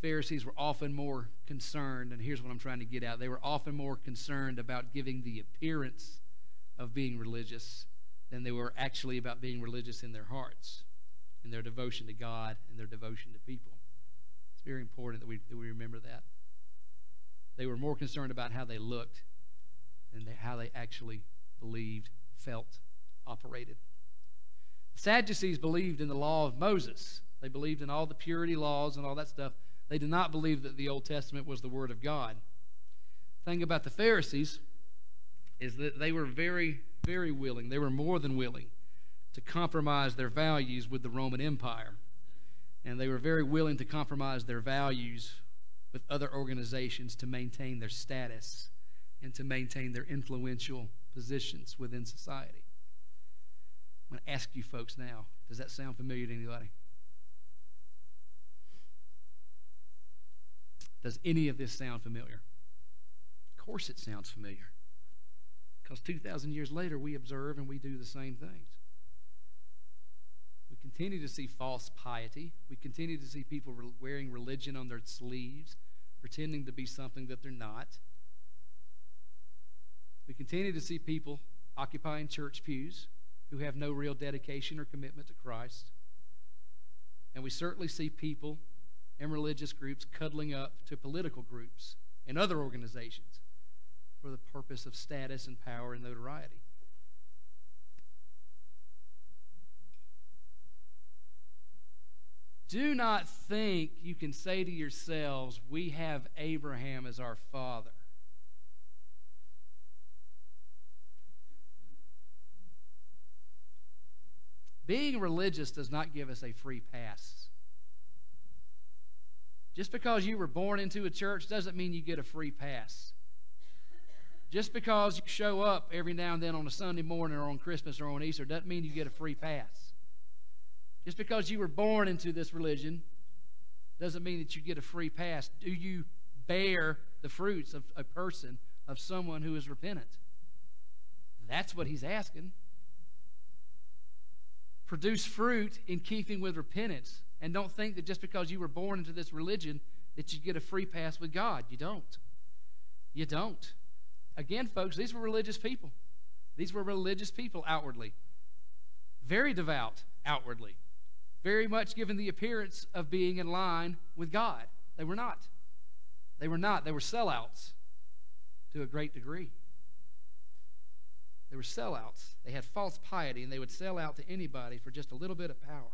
Pharisees 0.00 0.46
were 0.46 0.54
often 0.56 0.94
more 0.94 1.28
concerned, 1.46 2.12
and 2.12 2.22
here's 2.22 2.42
what 2.42 2.50
I'm 2.50 2.58
trying 2.58 2.78
to 2.78 2.86
get 2.86 3.02
at 3.02 3.18
they 3.18 3.28
were 3.28 3.40
often 3.42 3.74
more 3.74 3.96
concerned 3.96 4.58
about 4.58 4.94
giving 4.94 5.22
the 5.22 5.40
appearance 5.40 6.20
of 6.78 6.94
being 6.94 7.18
religious 7.18 7.84
than 8.30 8.42
they 8.42 8.50
were 8.50 8.72
actually 8.78 9.18
about 9.18 9.42
being 9.42 9.60
religious 9.60 10.02
in 10.02 10.12
their 10.12 10.24
hearts, 10.24 10.84
in 11.44 11.50
their 11.50 11.62
devotion 11.62 12.06
to 12.06 12.12
God 12.12 12.56
and 12.68 12.78
their 12.78 12.86
devotion 12.86 13.32
to 13.32 13.38
people. 13.40 13.72
It's 14.54 14.62
very 14.62 14.80
important 14.80 15.22
that 15.22 15.26
we, 15.26 15.40
that 15.48 15.56
we 15.56 15.68
remember 15.68 15.98
that. 16.00 16.22
They 17.56 17.66
were 17.66 17.76
more 17.76 17.96
concerned 17.96 18.30
about 18.30 18.52
how 18.52 18.64
they 18.64 18.78
looked 18.78 19.22
than 20.12 20.26
how 20.42 20.56
they 20.56 20.70
actually 20.74 21.22
believed, 21.60 22.10
felt, 22.36 22.78
operated. 23.26 23.76
The 24.94 25.00
Sadducees 25.00 25.58
believed 25.58 26.00
in 26.00 26.08
the 26.08 26.14
law 26.14 26.46
of 26.46 26.58
Moses. 26.58 27.20
They 27.40 27.48
believed 27.48 27.82
in 27.82 27.90
all 27.90 28.06
the 28.06 28.14
purity 28.14 28.56
laws 28.56 28.96
and 28.96 29.06
all 29.06 29.14
that 29.14 29.28
stuff. 29.28 29.52
They 29.88 29.98
did 29.98 30.10
not 30.10 30.32
believe 30.32 30.62
that 30.62 30.76
the 30.76 30.88
Old 30.88 31.04
Testament 31.04 31.46
was 31.46 31.60
the 31.60 31.68
Word 31.68 31.90
of 31.90 32.02
God. 32.02 32.36
The 33.44 33.50
thing 33.50 33.62
about 33.62 33.84
the 33.84 33.90
Pharisees 33.90 34.60
is 35.58 35.76
that 35.76 35.98
they 35.98 36.12
were 36.12 36.24
very, 36.24 36.80
very 37.04 37.30
willing, 37.30 37.68
they 37.68 37.78
were 37.78 37.90
more 37.90 38.18
than 38.18 38.36
willing 38.36 38.66
to 39.34 39.40
compromise 39.40 40.16
their 40.16 40.28
values 40.28 40.88
with 40.88 41.02
the 41.02 41.08
Roman 41.08 41.40
Empire. 41.40 41.94
And 42.84 42.98
they 42.98 43.08
were 43.08 43.18
very 43.18 43.42
willing 43.42 43.76
to 43.76 43.84
compromise 43.84 44.44
their 44.44 44.60
values 44.60 45.34
with 45.92 46.02
other 46.08 46.32
organizations 46.32 47.14
to 47.16 47.26
maintain 47.26 47.78
their 47.78 47.88
status 47.88 48.70
and 49.22 49.34
to 49.34 49.44
maintain 49.44 49.92
their 49.92 50.04
influential 50.04 50.88
positions 51.14 51.76
within 51.78 52.06
society. 52.06 52.64
I'm 54.10 54.16
going 54.16 54.22
to 54.26 54.32
ask 54.32 54.50
you 54.54 54.62
folks 54.62 54.96
now 54.98 55.26
does 55.48 55.58
that 55.58 55.70
sound 55.70 55.96
familiar 55.96 56.26
to 56.26 56.34
anybody? 56.34 56.70
Does 61.02 61.18
any 61.24 61.48
of 61.48 61.58
this 61.58 61.72
sound 61.72 62.02
familiar? 62.02 62.42
Of 63.58 63.64
course, 63.64 63.88
it 63.88 63.98
sounds 63.98 64.30
familiar. 64.30 64.70
Because 65.82 66.00
2,000 66.00 66.52
years 66.52 66.70
later, 66.70 66.98
we 66.98 67.16
observe 67.16 67.58
and 67.58 67.66
we 67.66 67.78
do 67.78 67.98
the 67.98 68.04
same 68.04 68.36
things. 68.36 68.79
Continue 70.90 71.20
to 71.20 71.28
see 71.28 71.46
false 71.46 71.88
piety. 71.96 72.52
We 72.68 72.74
continue 72.74 73.16
to 73.16 73.24
see 73.24 73.44
people 73.44 73.74
wearing 74.00 74.32
religion 74.32 74.76
on 74.76 74.88
their 74.88 75.00
sleeves, 75.04 75.76
pretending 76.20 76.66
to 76.66 76.72
be 76.72 76.84
something 76.84 77.28
that 77.28 77.42
they're 77.42 77.52
not. 77.52 77.86
We 80.26 80.34
continue 80.34 80.72
to 80.72 80.80
see 80.80 80.98
people 80.98 81.40
occupying 81.76 82.26
church 82.26 82.64
pews 82.64 83.06
who 83.50 83.58
have 83.58 83.76
no 83.76 83.92
real 83.92 84.14
dedication 84.14 84.80
or 84.80 84.84
commitment 84.84 85.28
to 85.28 85.34
Christ. 85.34 85.92
And 87.36 87.44
we 87.44 87.50
certainly 87.50 87.88
see 87.88 88.10
people 88.10 88.58
and 89.20 89.30
religious 89.30 89.72
groups 89.72 90.04
cuddling 90.04 90.52
up 90.52 90.72
to 90.88 90.96
political 90.96 91.42
groups 91.42 91.94
and 92.26 92.36
other 92.36 92.58
organizations 92.58 93.40
for 94.20 94.30
the 94.30 94.38
purpose 94.38 94.86
of 94.86 94.96
status 94.96 95.46
and 95.46 95.60
power 95.60 95.94
and 95.94 96.02
notoriety. 96.02 96.59
Do 102.70 102.94
not 102.94 103.28
think 103.28 103.90
you 104.00 104.14
can 104.14 104.32
say 104.32 104.62
to 104.62 104.70
yourselves, 104.70 105.60
We 105.68 105.88
have 105.88 106.28
Abraham 106.38 107.04
as 107.04 107.18
our 107.18 107.36
father. 107.50 107.90
Being 114.86 115.18
religious 115.18 115.72
does 115.72 115.90
not 115.90 116.14
give 116.14 116.30
us 116.30 116.44
a 116.44 116.52
free 116.52 116.78
pass. 116.78 117.48
Just 119.74 119.90
because 119.90 120.24
you 120.24 120.38
were 120.38 120.46
born 120.46 120.78
into 120.78 121.04
a 121.06 121.10
church 121.10 121.48
doesn't 121.48 121.76
mean 121.76 121.92
you 121.92 122.02
get 122.02 122.20
a 122.20 122.24
free 122.24 122.52
pass. 122.52 123.12
Just 124.48 124.72
because 124.72 125.16
you 125.16 125.22
show 125.26 125.60
up 125.60 125.90
every 125.92 126.12
now 126.12 126.34
and 126.34 126.42
then 126.42 126.54
on 126.54 126.68
a 126.68 126.70
Sunday 126.70 127.02
morning 127.02 127.36
or 127.36 127.48
on 127.48 127.58
Christmas 127.58 128.00
or 128.00 128.10
on 128.10 128.22
Easter 128.22 128.44
doesn't 128.44 128.66
mean 128.68 128.84
you 128.84 128.90
get 128.90 129.08
a 129.08 129.10
free 129.10 129.34
pass. 129.34 129.89
Just 131.10 131.18
because 131.18 131.50
you 131.50 131.58
were 131.58 131.66
born 131.66 132.06
into 132.06 132.30
this 132.32 132.54
religion 132.54 133.02
doesn't 133.98 134.22
mean 134.22 134.38
that 134.38 134.54
you 134.54 134.62
get 134.62 134.78
a 134.78 134.80
free 134.80 135.10
pass. 135.10 135.50
Do 135.58 135.68
you 135.68 136.04
bear 136.46 136.98
the 137.22 137.28
fruits 137.28 137.74
of 137.74 137.82
a 137.96 138.04
person, 138.04 138.58
of 138.86 138.96
someone 139.00 139.42
who 139.42 139.56
is 139.56 139.68
repentant? 139.68 140.06
That's 141.48 141.74
what 141.74 141.88
he's 141.88 142.04
asking 142.04 142.52
produce 144.86 145.26
fruit 145.26 145.80
in 145.88 145.98
keeping 145.98 146.40
with 146.40 146.56
repentance. 146.56 147.22
And 147.40 147.52
don't 147.52 147.72
think 147.72 147.96
that 147.96 148.06
just 148.06 148.20
because 148.20 148.52
you 148.52 148.60
were 148.60 148.68
born 148.68 149.00
into 149.00 149.10
this 149.10 149.32
religion 149.32 149.80
that 150.14 150.32
you 150.32 150.38
get 150.38 150.54
a 150.54 150.60
free 150.60 150.86
pass 150.86 151.18
with 151.18 151.32
God. 151.32 151.64
You 151.70 151.76
don't. 151.76 152.18
You 153.14 153.26
don't. 153.26 153.72
Again, 154.36 154.68
folks, 154.68 154.96
these 154.96 155.12
were 155.12 155.20
religious 155.20 155.58
people. 155.58 155.90
These 156.56 156.72
were 156.72 156.84
religious 156.84 157.32
people 157.32 157.64
outwardly. 157.66 158.12
Very 159.26 159.52
devout 159.52 160.04
outwardly. 160.24 160.76
Very 161.42 161.66
much 161.66 161.94
given 161.94 162.16
the 162.16 162.28
appearance 162.28 162.86
of 162.94 163.10
being 163.10 163.38
in 163.38 163.50
line 163.50 163.96
with 164.16 164.30
God. 164.30 164.64
They 164.96 165.04
were 165.04 165.16
not. 165.16 165.48
They 166.38 166.48
were 166.48 166.58
not. 166.58 166.84
They 166.84 166.92
were 166.92 167.00
sellouts 167.00 167.72
to 168.72 168.82
a 168.82 168.86
great 168.86 169.14
degree. 169.14 169.50
They 171.50 171.56
were 171.56 171.62
sellouts. 171.62 172.34
They 172.44 172.52
had 172.52 172.64
false 172.64 172.98
piety, 173.02 173.42
and 173.42 173.52
they 173.52 173.58
would 173.58 173.70
sell 173.70 173.98
out 173.98 174.16
to 174.16 174.28
anybody 174.28 174.78
for 174.78 174.90
just 174.90 175.10
a 175.10 175.16
little 175.16 175.34
bit 175.34 175.50
of 175.50 175.60
power. 175.60 175.90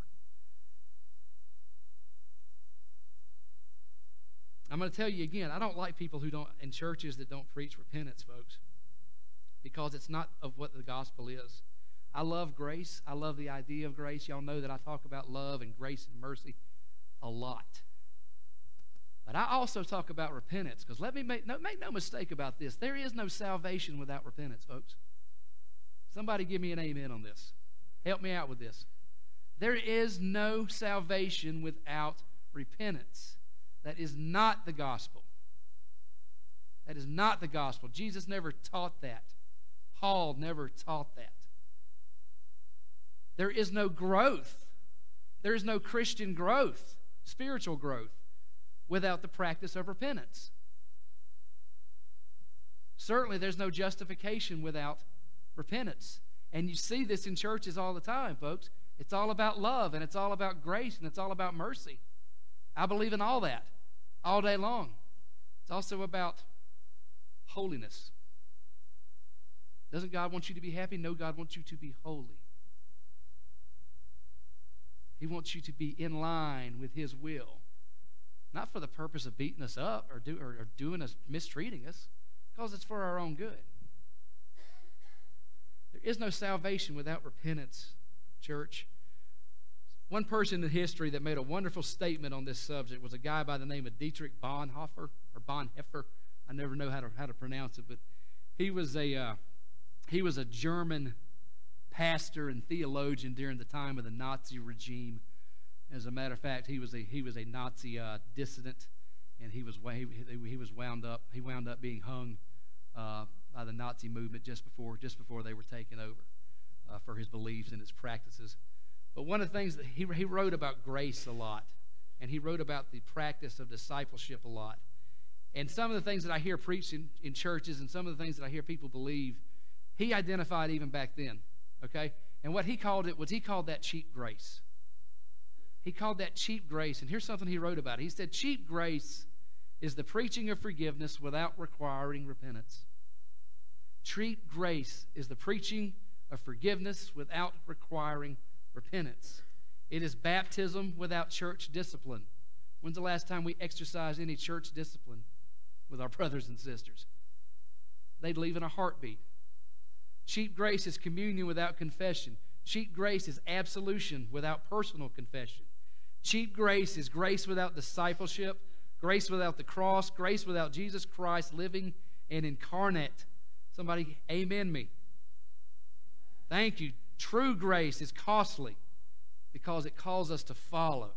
I'm 4.70 4.78
going 4.78 4.90
to 4.90 4.96
tell 4.96 5.09
you 5.09 5.24
again, 5.24 5.50
I 5.50 5.59
don't 5.59 5.76
like 5.76 5.96
people 5.96 6.20
who 6.20 6.30
don't, 6.30 6.48
in 6.61 6.72
churches 6.72 7.16
that 7.18 7.30
don't 7.30 7.48
preach 7.54 7.78
repentance, 7.78 8.22
folks, 8.22 8.59
because 9.62 9.94
it's 9.94 10.11
not 10.11 10.30
of 10.42 10.59
what 10.59 10.74
the 10.74 10.82
gospel 10.82 11.28
is. 11.28 11.62
I 12.16 12.22
love 12.22 12.57
grace. 12.57 13.02
I 13.07 13.12
love 13.12 13.37
the 13.37 13.50
idea 13.50 13.87
of 13.87 13.94
grace. 13.94 14.26
Y'all 14.26 14.40
know 14.40 14.62
that 14.62 14.70
I 14.70 14.79
talk 14.79 15.05
about 15.05 15.31
love 15.31 15.61
and 15.61 15.76
grace 15.76 16.09
and 16.11 16.18
mercy 16.18 16.55
a 17.22 17.29
lot. 17.29 17.83
But 19.26 19.37
I 19.37 19.48
also 19.50 19.83
talk 19.83 20.09
about 20.09 20.33
repentance 20.33 20.83
because 20.83 20.98
let 20.98 21.14
me 21.14 21.22
make 21.22 21.46
no, 21.46 21.59
make 21.59 21.79
no 21.79 21.90
mistake 21.90 22.33
about 22.33 22.59
this. 22.59 22.76
There 22.76 22.96
is 22.96 23.12
no 23.12 23.29
salvation 23.29 23.98
without 23.98 24.24
repentance, 24.24 24.64
folks. 24.64 24.94
Somebody 26.14 26.46
give 26.46 26.62
me 26.62 26.72
an 26.72 26.79
amen 26.79 27.11
on 27.11 27.22
this. 27.22 27.52
Help 28.07 28.22
me 28.22 28.33
out 28.33 28.48
with 28.48 28.61
this. 28.61 28.87
There 29.59 29.74
is 29.74 30.18
no 30.18 30.66
salvation 30.68 31.61
without 31.61 32.22
repentance. 32.55 33.37
That 33.85 33.98
is 33.98 34.16
not 34.16 34.64
the 34.64 34.72
gospel. 34.72 35.24
That 36.87 36.96
is 36.96 37.07
not 37.07 37.42
the 37.42 37.46
gospel. 37.46 37.90
Jesus 37.92 38.26
never 38.26 38.52
taught 38.52 39.02
that. 39.02 39.35
Paul 40.00 40.35
never 40.38 40.70
taught 40.70 41.14
that. 41.16 41.33
There 43.37 43.51
is 43.51 43.72
no 43.72 43.88
growth. 43.88 44.66
There 45.42 45.55
is 45.55 45.64
no 45.64 45.79
Christian 45.79 46.35
growth, 46.35 46.96
spiritual 47.25 47.77
growth, 47.77 48.16
without 48.88 49.22
the 49.22 49.29
practice 49.29 49.77
of 49.77 49.88
repentance. 49.88 50.51
Certainly, 52.96 53.38
there's 53.38 53.59
no 53.59 53.70
justification 53.70 54.62
without 54.62 55.01
repentance. 55.55 56.20
And 56.53 56.68
you 56.68 56.77
see 56.77 57.05
this 57.05 57.27
in 57.27 57.37
churches 57.37 57.77
all 57.77 57.94
the 57.94 58.01
time, 58.01 58.37
folks. 58.37 58.70
It's 58.99 59.12
all 59.12 59.31
about 59.31 59.61
love 59.61 59.92
and 59.92 60.03
it's 60.03 60.16
all 60.16 60.33
about 60.33 60.62
grace 60.62 60.96
and 60.96 61.07
it's 61.07 61.18
all 61.18 61.31
about 61.31 61.55
mercy. 61.55 61.99
I 62.75 62.87
believe 62.87 63.12
in 63.12 63.20
all 63.20 63.40
that 63.40 63.66
all 64.25 64.40
day 64.40 64.57
long. 64.57 64.90
It's 65.62 65.70
also 65.70 66.03
about 66.03 66.42
holiness. 67.46 68.11
Doesn't 69.92 70.12
God 70.12 70.33
want 70.33 70.49
you 70.49 70.55
to 70.55 70.61
be 70.61 70.70
happy? 70.70 70.96
No, 70.96 71.14
God 71.14 71.37
wants 71.37 71.57
you 71.57 71.62
to 71.64 71.77
be 71.77 71.94
holy. 72.03 72.38
He 75.18 75.26
wants 75.26 75.55
you 75.55 75.61
to 75.62 75.72
be 75.72 75.94
in 75.98 76.20
line 76.20 76.79
with 76.81 76.94
His 76.94 77.14
will, 77.14 77.61
not 78.52 78.72
for 78.72 78.81
the 78.81 78.88
purpose 78.88 79.26
of 79.26 79.37
beating 79.37 79.62
us 79.62 79.76
up 79.79 80.11
or, 80.12 80.18
do, 80.18 80.38
or, 80.40 80.48
or 80.48 80.68
doing 80.76 81.02
us, 81.02 81.16
mistreating 81.29 81.87
us, 81.87 82.09
because 82.55 82.74
it's 82.74 82.85
for 82.85 83.02
our 83.02 83.18
own 83.18 83.35
good. 83.35 83.59
There 85.92 86.00
is 86.02 86.20
no 86.20 86.31
salvation 86.31 86.94
without 86.94 87.24
repentance, 87.24 87.94
church. 88.40 88.87
One 90.09 90.24
person 90.24 90.62
in 90.62 90.70
history 90.70 91.11
that 91.11 91.22
made 91.22 91.38
a 91.38 91.42
wonderful 91.42 91.83
statement 91.83 92.33
on 92.33 92.44
this 92.44 92.59
subject 92.59 93.02
was 93.02 93.12
a 93.12 93.18
guy 93.18 93.42
by 93.42 93.59
the 93.59 93.66
name 93.66 93.87
of 93.87 93.98
Dietrich 93.98 94.40
Bonhoeffer 94.40 95.09
or 95.35 95.40
Bonheffer. 95.48 96.05
I 96.48 96.52
never 96.52 96.76
know 96.76 96.90
how 96.90 97.00
to 97.00 97.11
how 97.16 97.26
to 97.26 97.35
pronounce 97.35 97.79
it, 97.79 97.87
but 97.88 97.98
he 98.57 98.70
was 98.70 98.94
a 98.94 99.14
uh, 99.16 99.35
he 100.09 100.22
was 100.22 100.38
a 100.38 100.44
German 100.44 101.14
pastor 101.96 102.50
and 102.50 102.66
theologian 102.68 103.32
during 103.32 103.56
the 103.56 103.64
time 103.64 103.96
of 103.96 104.04
the 104.04 104.11
Nazi 104.11 104.59
regime. 104.59 105.20
As 105.94 106.04
a 106.04 106.11
matter 106.11 106.35
of 106.35 106.40
fact, 106.40 106.66
he 106.66 106.78
was 106.78 106.94
a 106.94 106.98
he 107.02 107.22
was 107.22 107.37
a 107.37 107.44
Nazi 107.44 107.98
uh, 107.98 108.18
dissident, 108.35 108.88
and 109.42 109.50
he 109.52 109.62
was 109.62 109.78
he, 109.94 110.06
he 110.46 110.56
was 110.56 110.72
wound 110.72 111.04
up 111.04 111.22
he 111.32 111.40
wound 111.40 111.68
up 111.68 111.80
being 111.80 112.00
hung 112.00 112.37
uh, 112.94 113.24
by 113.54 113.64
the 113.64 113.72
Nazi 113.72 114.09
movement 114.09 114.44
just 114.44 114.64
before 114.64 114.96
just 114.96 115.16
before 115.16 115.42
they 115.42 115.54
were 115.54 115.62
taken 115.62 115.98
over 115.98 116.24
uh, 116.92 116.98
for 116.98 117.14
his 117.14 117.28
beliefs 117.28 117.72
and 117.72 117.80
his 117.80 117.92
practices. 117.92 118.56
But 119.14 119.22
one 119.22 119.40
of 119.40 119.50
the 119.50 119.59
things 119.59 119.76
that 119.76 119.87
he, 119.87 120.06
he 120.14 120.24
wrote 120.26 120.52
about 120.52 120.85
grace 120.85 121.26
a 121.26 121.32
lot, 121.32 121.64
and 122.20 122.30
he 122.30 122.38
wrote 122.38 122.61
about 122.61 122.90
the 122.92 123.00
practice 123.00 123.59
of 123.59 123.70
discipleship 123.70 124.44
a 124.44 124.48
lot. 124.48 124.78
And 125.54 125.70
some 125.70 125.90
of 125.90 125.94
the 125.94 126.02
things 126.02 126.24
that 126.24 126.32
I 126.32 126.38
hear 126.38 126.59
preached 126.59 126.92
in, 126.92 127.09
in 127.22 127.32
churches 127.32 127.80
and 127.80 127.88
some 127.88 128.06
of 128.06 128.18
the 128.18 128.22
things 128.22 128.37
that 128.37 128.44
I 128.44 128.50
hear 128.50 128.62
people 128.62 128.90
believe, 128.90 129.37
he 129.96 130.12
identified 130.12 130.70
even 130.70 130.90
back 130.90 131.12
then. 131.16 131.38
Okay? 131.85 132.12
And 132.43 132.55
what 132.55 132.65
he 132.65 132.77
called 132.77 133.07
it 133.07 133.19
was 133.19 133.31
he 133.31 133.41
called 133.41 133.67
that 133.67 133.83
cheap 133.83 134.12
grace. 134.12 134.61
He 135.83 135.93
called 135.93 136.19
that 136.19 136.35
cheap 136.35 136.69
grace. 136.69 137.01
And 137.01 137.11
here's 137.11 137.25
something 137.25 137.47
he 137.47 137.59
wrote 137.59 137.79
about. 137.79 138.01
it. 138.01 138.03
He 138.03 138.11
said, 138.11 138.33
Cheap 138.33 138.67
grace 138.67 139.27
is 139.81 139.95
the 139.95 140.05
preaching 140.05 140.51
of 140.51 140.61
forgiveness 140.61 141.21
without 141.21 141.53
requiring 141.57 142.27
repentance. 142.27 142.87
Treat 144.05 144.49
grace 144.49 145.07
is 145.15 145.29
the 145.29 145.37
preaching 145.37 145.93
of 146.31 146.41
forgiveness 146.41 147.12
without 147.15 147.53
requiring 147.67 148.37
repentance. 148.75 149.43
It 149.91 150.03
is 150.03 150.15
baptism 150.15 150.95
without 150.97 151.31
church 151.31 151.71
discipline. 151.73 152.23
When's 152.81 152.97
the 152.97 153.03
last 153.03 153.27
time 153.27 153.45
we 153.45 153.57
exercised 153.61 154.21
any 154.21 154.37
church 154.37 154.73
discipline 154.73 155.25
with 155.91 156.01
our 156.01 156.09
brothers 156.17 156.49
and 156.49 156.59
sisters? 156.59 157.07
They'd 158.21 158.39
leave 158.39 158.57
in 158.57 158.62
a 158.62 158.69
heartbeat. 158.69 159.21
Cheap 160.27 160.57
grace 160.57 160.87
is 160.87 160.99
communion 160.99 161.47
without 161.47 161.77
confession. 161.77 162.37
Cheap 162.65 162.93
grace 162.93 163.29
is 163.29 163.41
absolution 163.47 164.29
without 164.31 164.69
personal 164.69 165.09
confession. 165.09 165.65
Cheap 166.23 166.55
grace 166.55 166.97
is 166.97 167.09
grace 167.09 167.47
without 167.47 167.77
discipleship, 167.77 168.59
grace 169.01 169.31
without 169.31 169.57
the 169.57 169.62
cross, 169.62 170.11
grace 170.11 170.45
without 170.45 170.73
Jesus 170.73 171.05
Christ 171.05 171.55
living 171.55 171.95
and 172.29 172.45
incarnate 172.45 173.25
Somebody, 173.77 174.17
amen 174.31 174.73
me. 174.73 174.89
Thank 176.49 176.81
you. 176.81 176.93
True 177.19 177.55
grace 177.55 178.01
is 178.01 178.11
costly 178.11 178.77
because 179.53 179.85
it 179.85 179.99
calls 179.99 180.31
us 180.31 180.43
to 180.45 180.55
follow. 180.55 181.11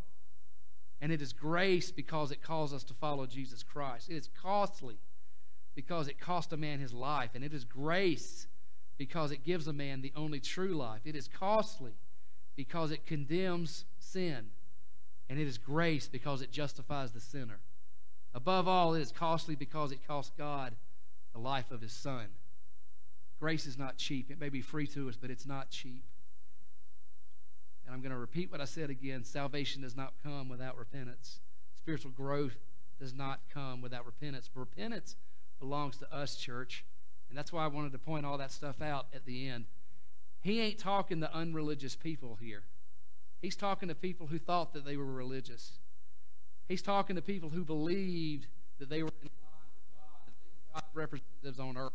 And 1.02 1.14
it 1.14 1.22
is 1.22 1.32
grace 1.32 1.90
because 1.90 2.32
it 2.32 2.44
calls 2.44 2.74
us 2.74 2.84
to 2.84 2.94
follow 2.94 3.26
Jesus 3.26 3.64
Christ. 3.64 4.10
It 4.10 4.18
is 4.18 4.28
costly 4.42 5.00
because 5.74 6.10
it 6.10 6.20
cost 6.20 6.52
a 6.52 6.58
man 6.58 6.80
his 6.80 6.94
life. 6.94 7.30
And 7.34 7.46
it 7.46 7.54
is 7.54 7.64
grace 7.64 8.48
because 9.00 9.32
it 9.32 9.46
gives 9.46 9.66
a 9.66 9.74
man 9.74 10.02
the 10.02 10.12
only 10.16 10.42
true 10.42 10.76
life. 10.76 11.02
It 11.06 11.16
is 11.16 11.28
costly 11.28 11.94
because 12.56 12.92
it 12.92 13.08
condemns 13.08 13.86
sin. 13.98 14.48
And 15.30 15.40
it 15.40 15.48
is 15.48 15.58
grace 15.58 16.08
because 16.08 16.42
it 16.42 16.52
justifies 16.52 17.14
the 17.14 17.22
sinner. 17.22 17.62
Above 18.34 18.68
all, 18.68 18.94
it 18.94 19.02
is 19.02 19.12
costly 19.12 19.56
because 19.56 19.94
it 19.94 20.06
cost 20.06 20.38
God 20.38 20.76
the 21.34 21.40
life 21.40 21.72
of 21.72 21.82
his 21.82 21.94
son. 21.94 22.26
Grace 23.40 23.66
is 23.66 23.78
not 23.78 23.98
cheap. 23.98 24.30
It 24.30 24.40
may 24.40 24.50
be 24.50 24.62
free 24.62 24.88
to 24.88 25.08
us, 25.08 25.16
but 25.16 25.32
it's 25.32 25.46
not 25.46 25.70
cheap. 25.70 26.04
And 27.86 27.96
I'm 27.96 28.02
going 28.02 28.12
to 28.12 28.18
repeat 28.18 28.52
what 28.52 28.60
I 28.60 28.66
said 28.66 28.90
again 28.90 29.24
salvation 29.24 29.82
does 29.82 29.96
not 29.96 30.14
come 30.22 30.50
without 30.50 30.78
repentance, 30.78 31.40
spiritual 31.74 32.12
growth 32.12 32.58
does 33.00 33.14
not 33.14 33.40
come 33.54 33.82
without 33.82 34.06
repentance. 34.06 34.50
Repentance 34.54 35.16
belongs 35.58 35.96
to 35.98 36.14
us, 36.14 36.36
church. 36.36 36.84
And 37.30 37.38
that's 37.38 37.54
why 37.54 37.64
I 37.64 37.68
wanted 37.68 37.92
to 37.92 38.00
point 38.00 38.26
all 38.26 38.38
that 38.38 38.52
stuff 38.52 38.82
out 38.82 39.08
at 39.14 39.26
the 39.26 39.48
end. 39.48 39.66
He 40.42 40.62
ain't 40.62 40.80
talking 40.80 41.22
to 41.22 41.34
unreligious 41.34 41.96
people 41.96 42.38
here. 42.42 42.64
He's 43.42 43.56
talking 43.56 43.90
to 43.90 43.96
people 43.96 44.28
who 44.28 44.40
thought 44.40 44.74
that 44.74 44.86
they 44.86 44.98
were 44.98 45.06
religious. 45.06 45.80
He's 46.68 46.82
talking 46.82 47.16
to 47.16 47.22
people 47.22 47.50
who 47.50 47.64
believed 47.64 48.48
that 48.80 48.90
they 48.90 49.04
were 49.04 49.12
in 49.22 49.30
line 49.44 49.70
with 49.74 49.96
God, 49.96 50.26
that 50.26 50.34
they 50.42 50.50
were 50.50 50.74
God's 50.74 50.96
representatives 50.96 51.60
on 51.60 51.78
earth. 51.78 51.94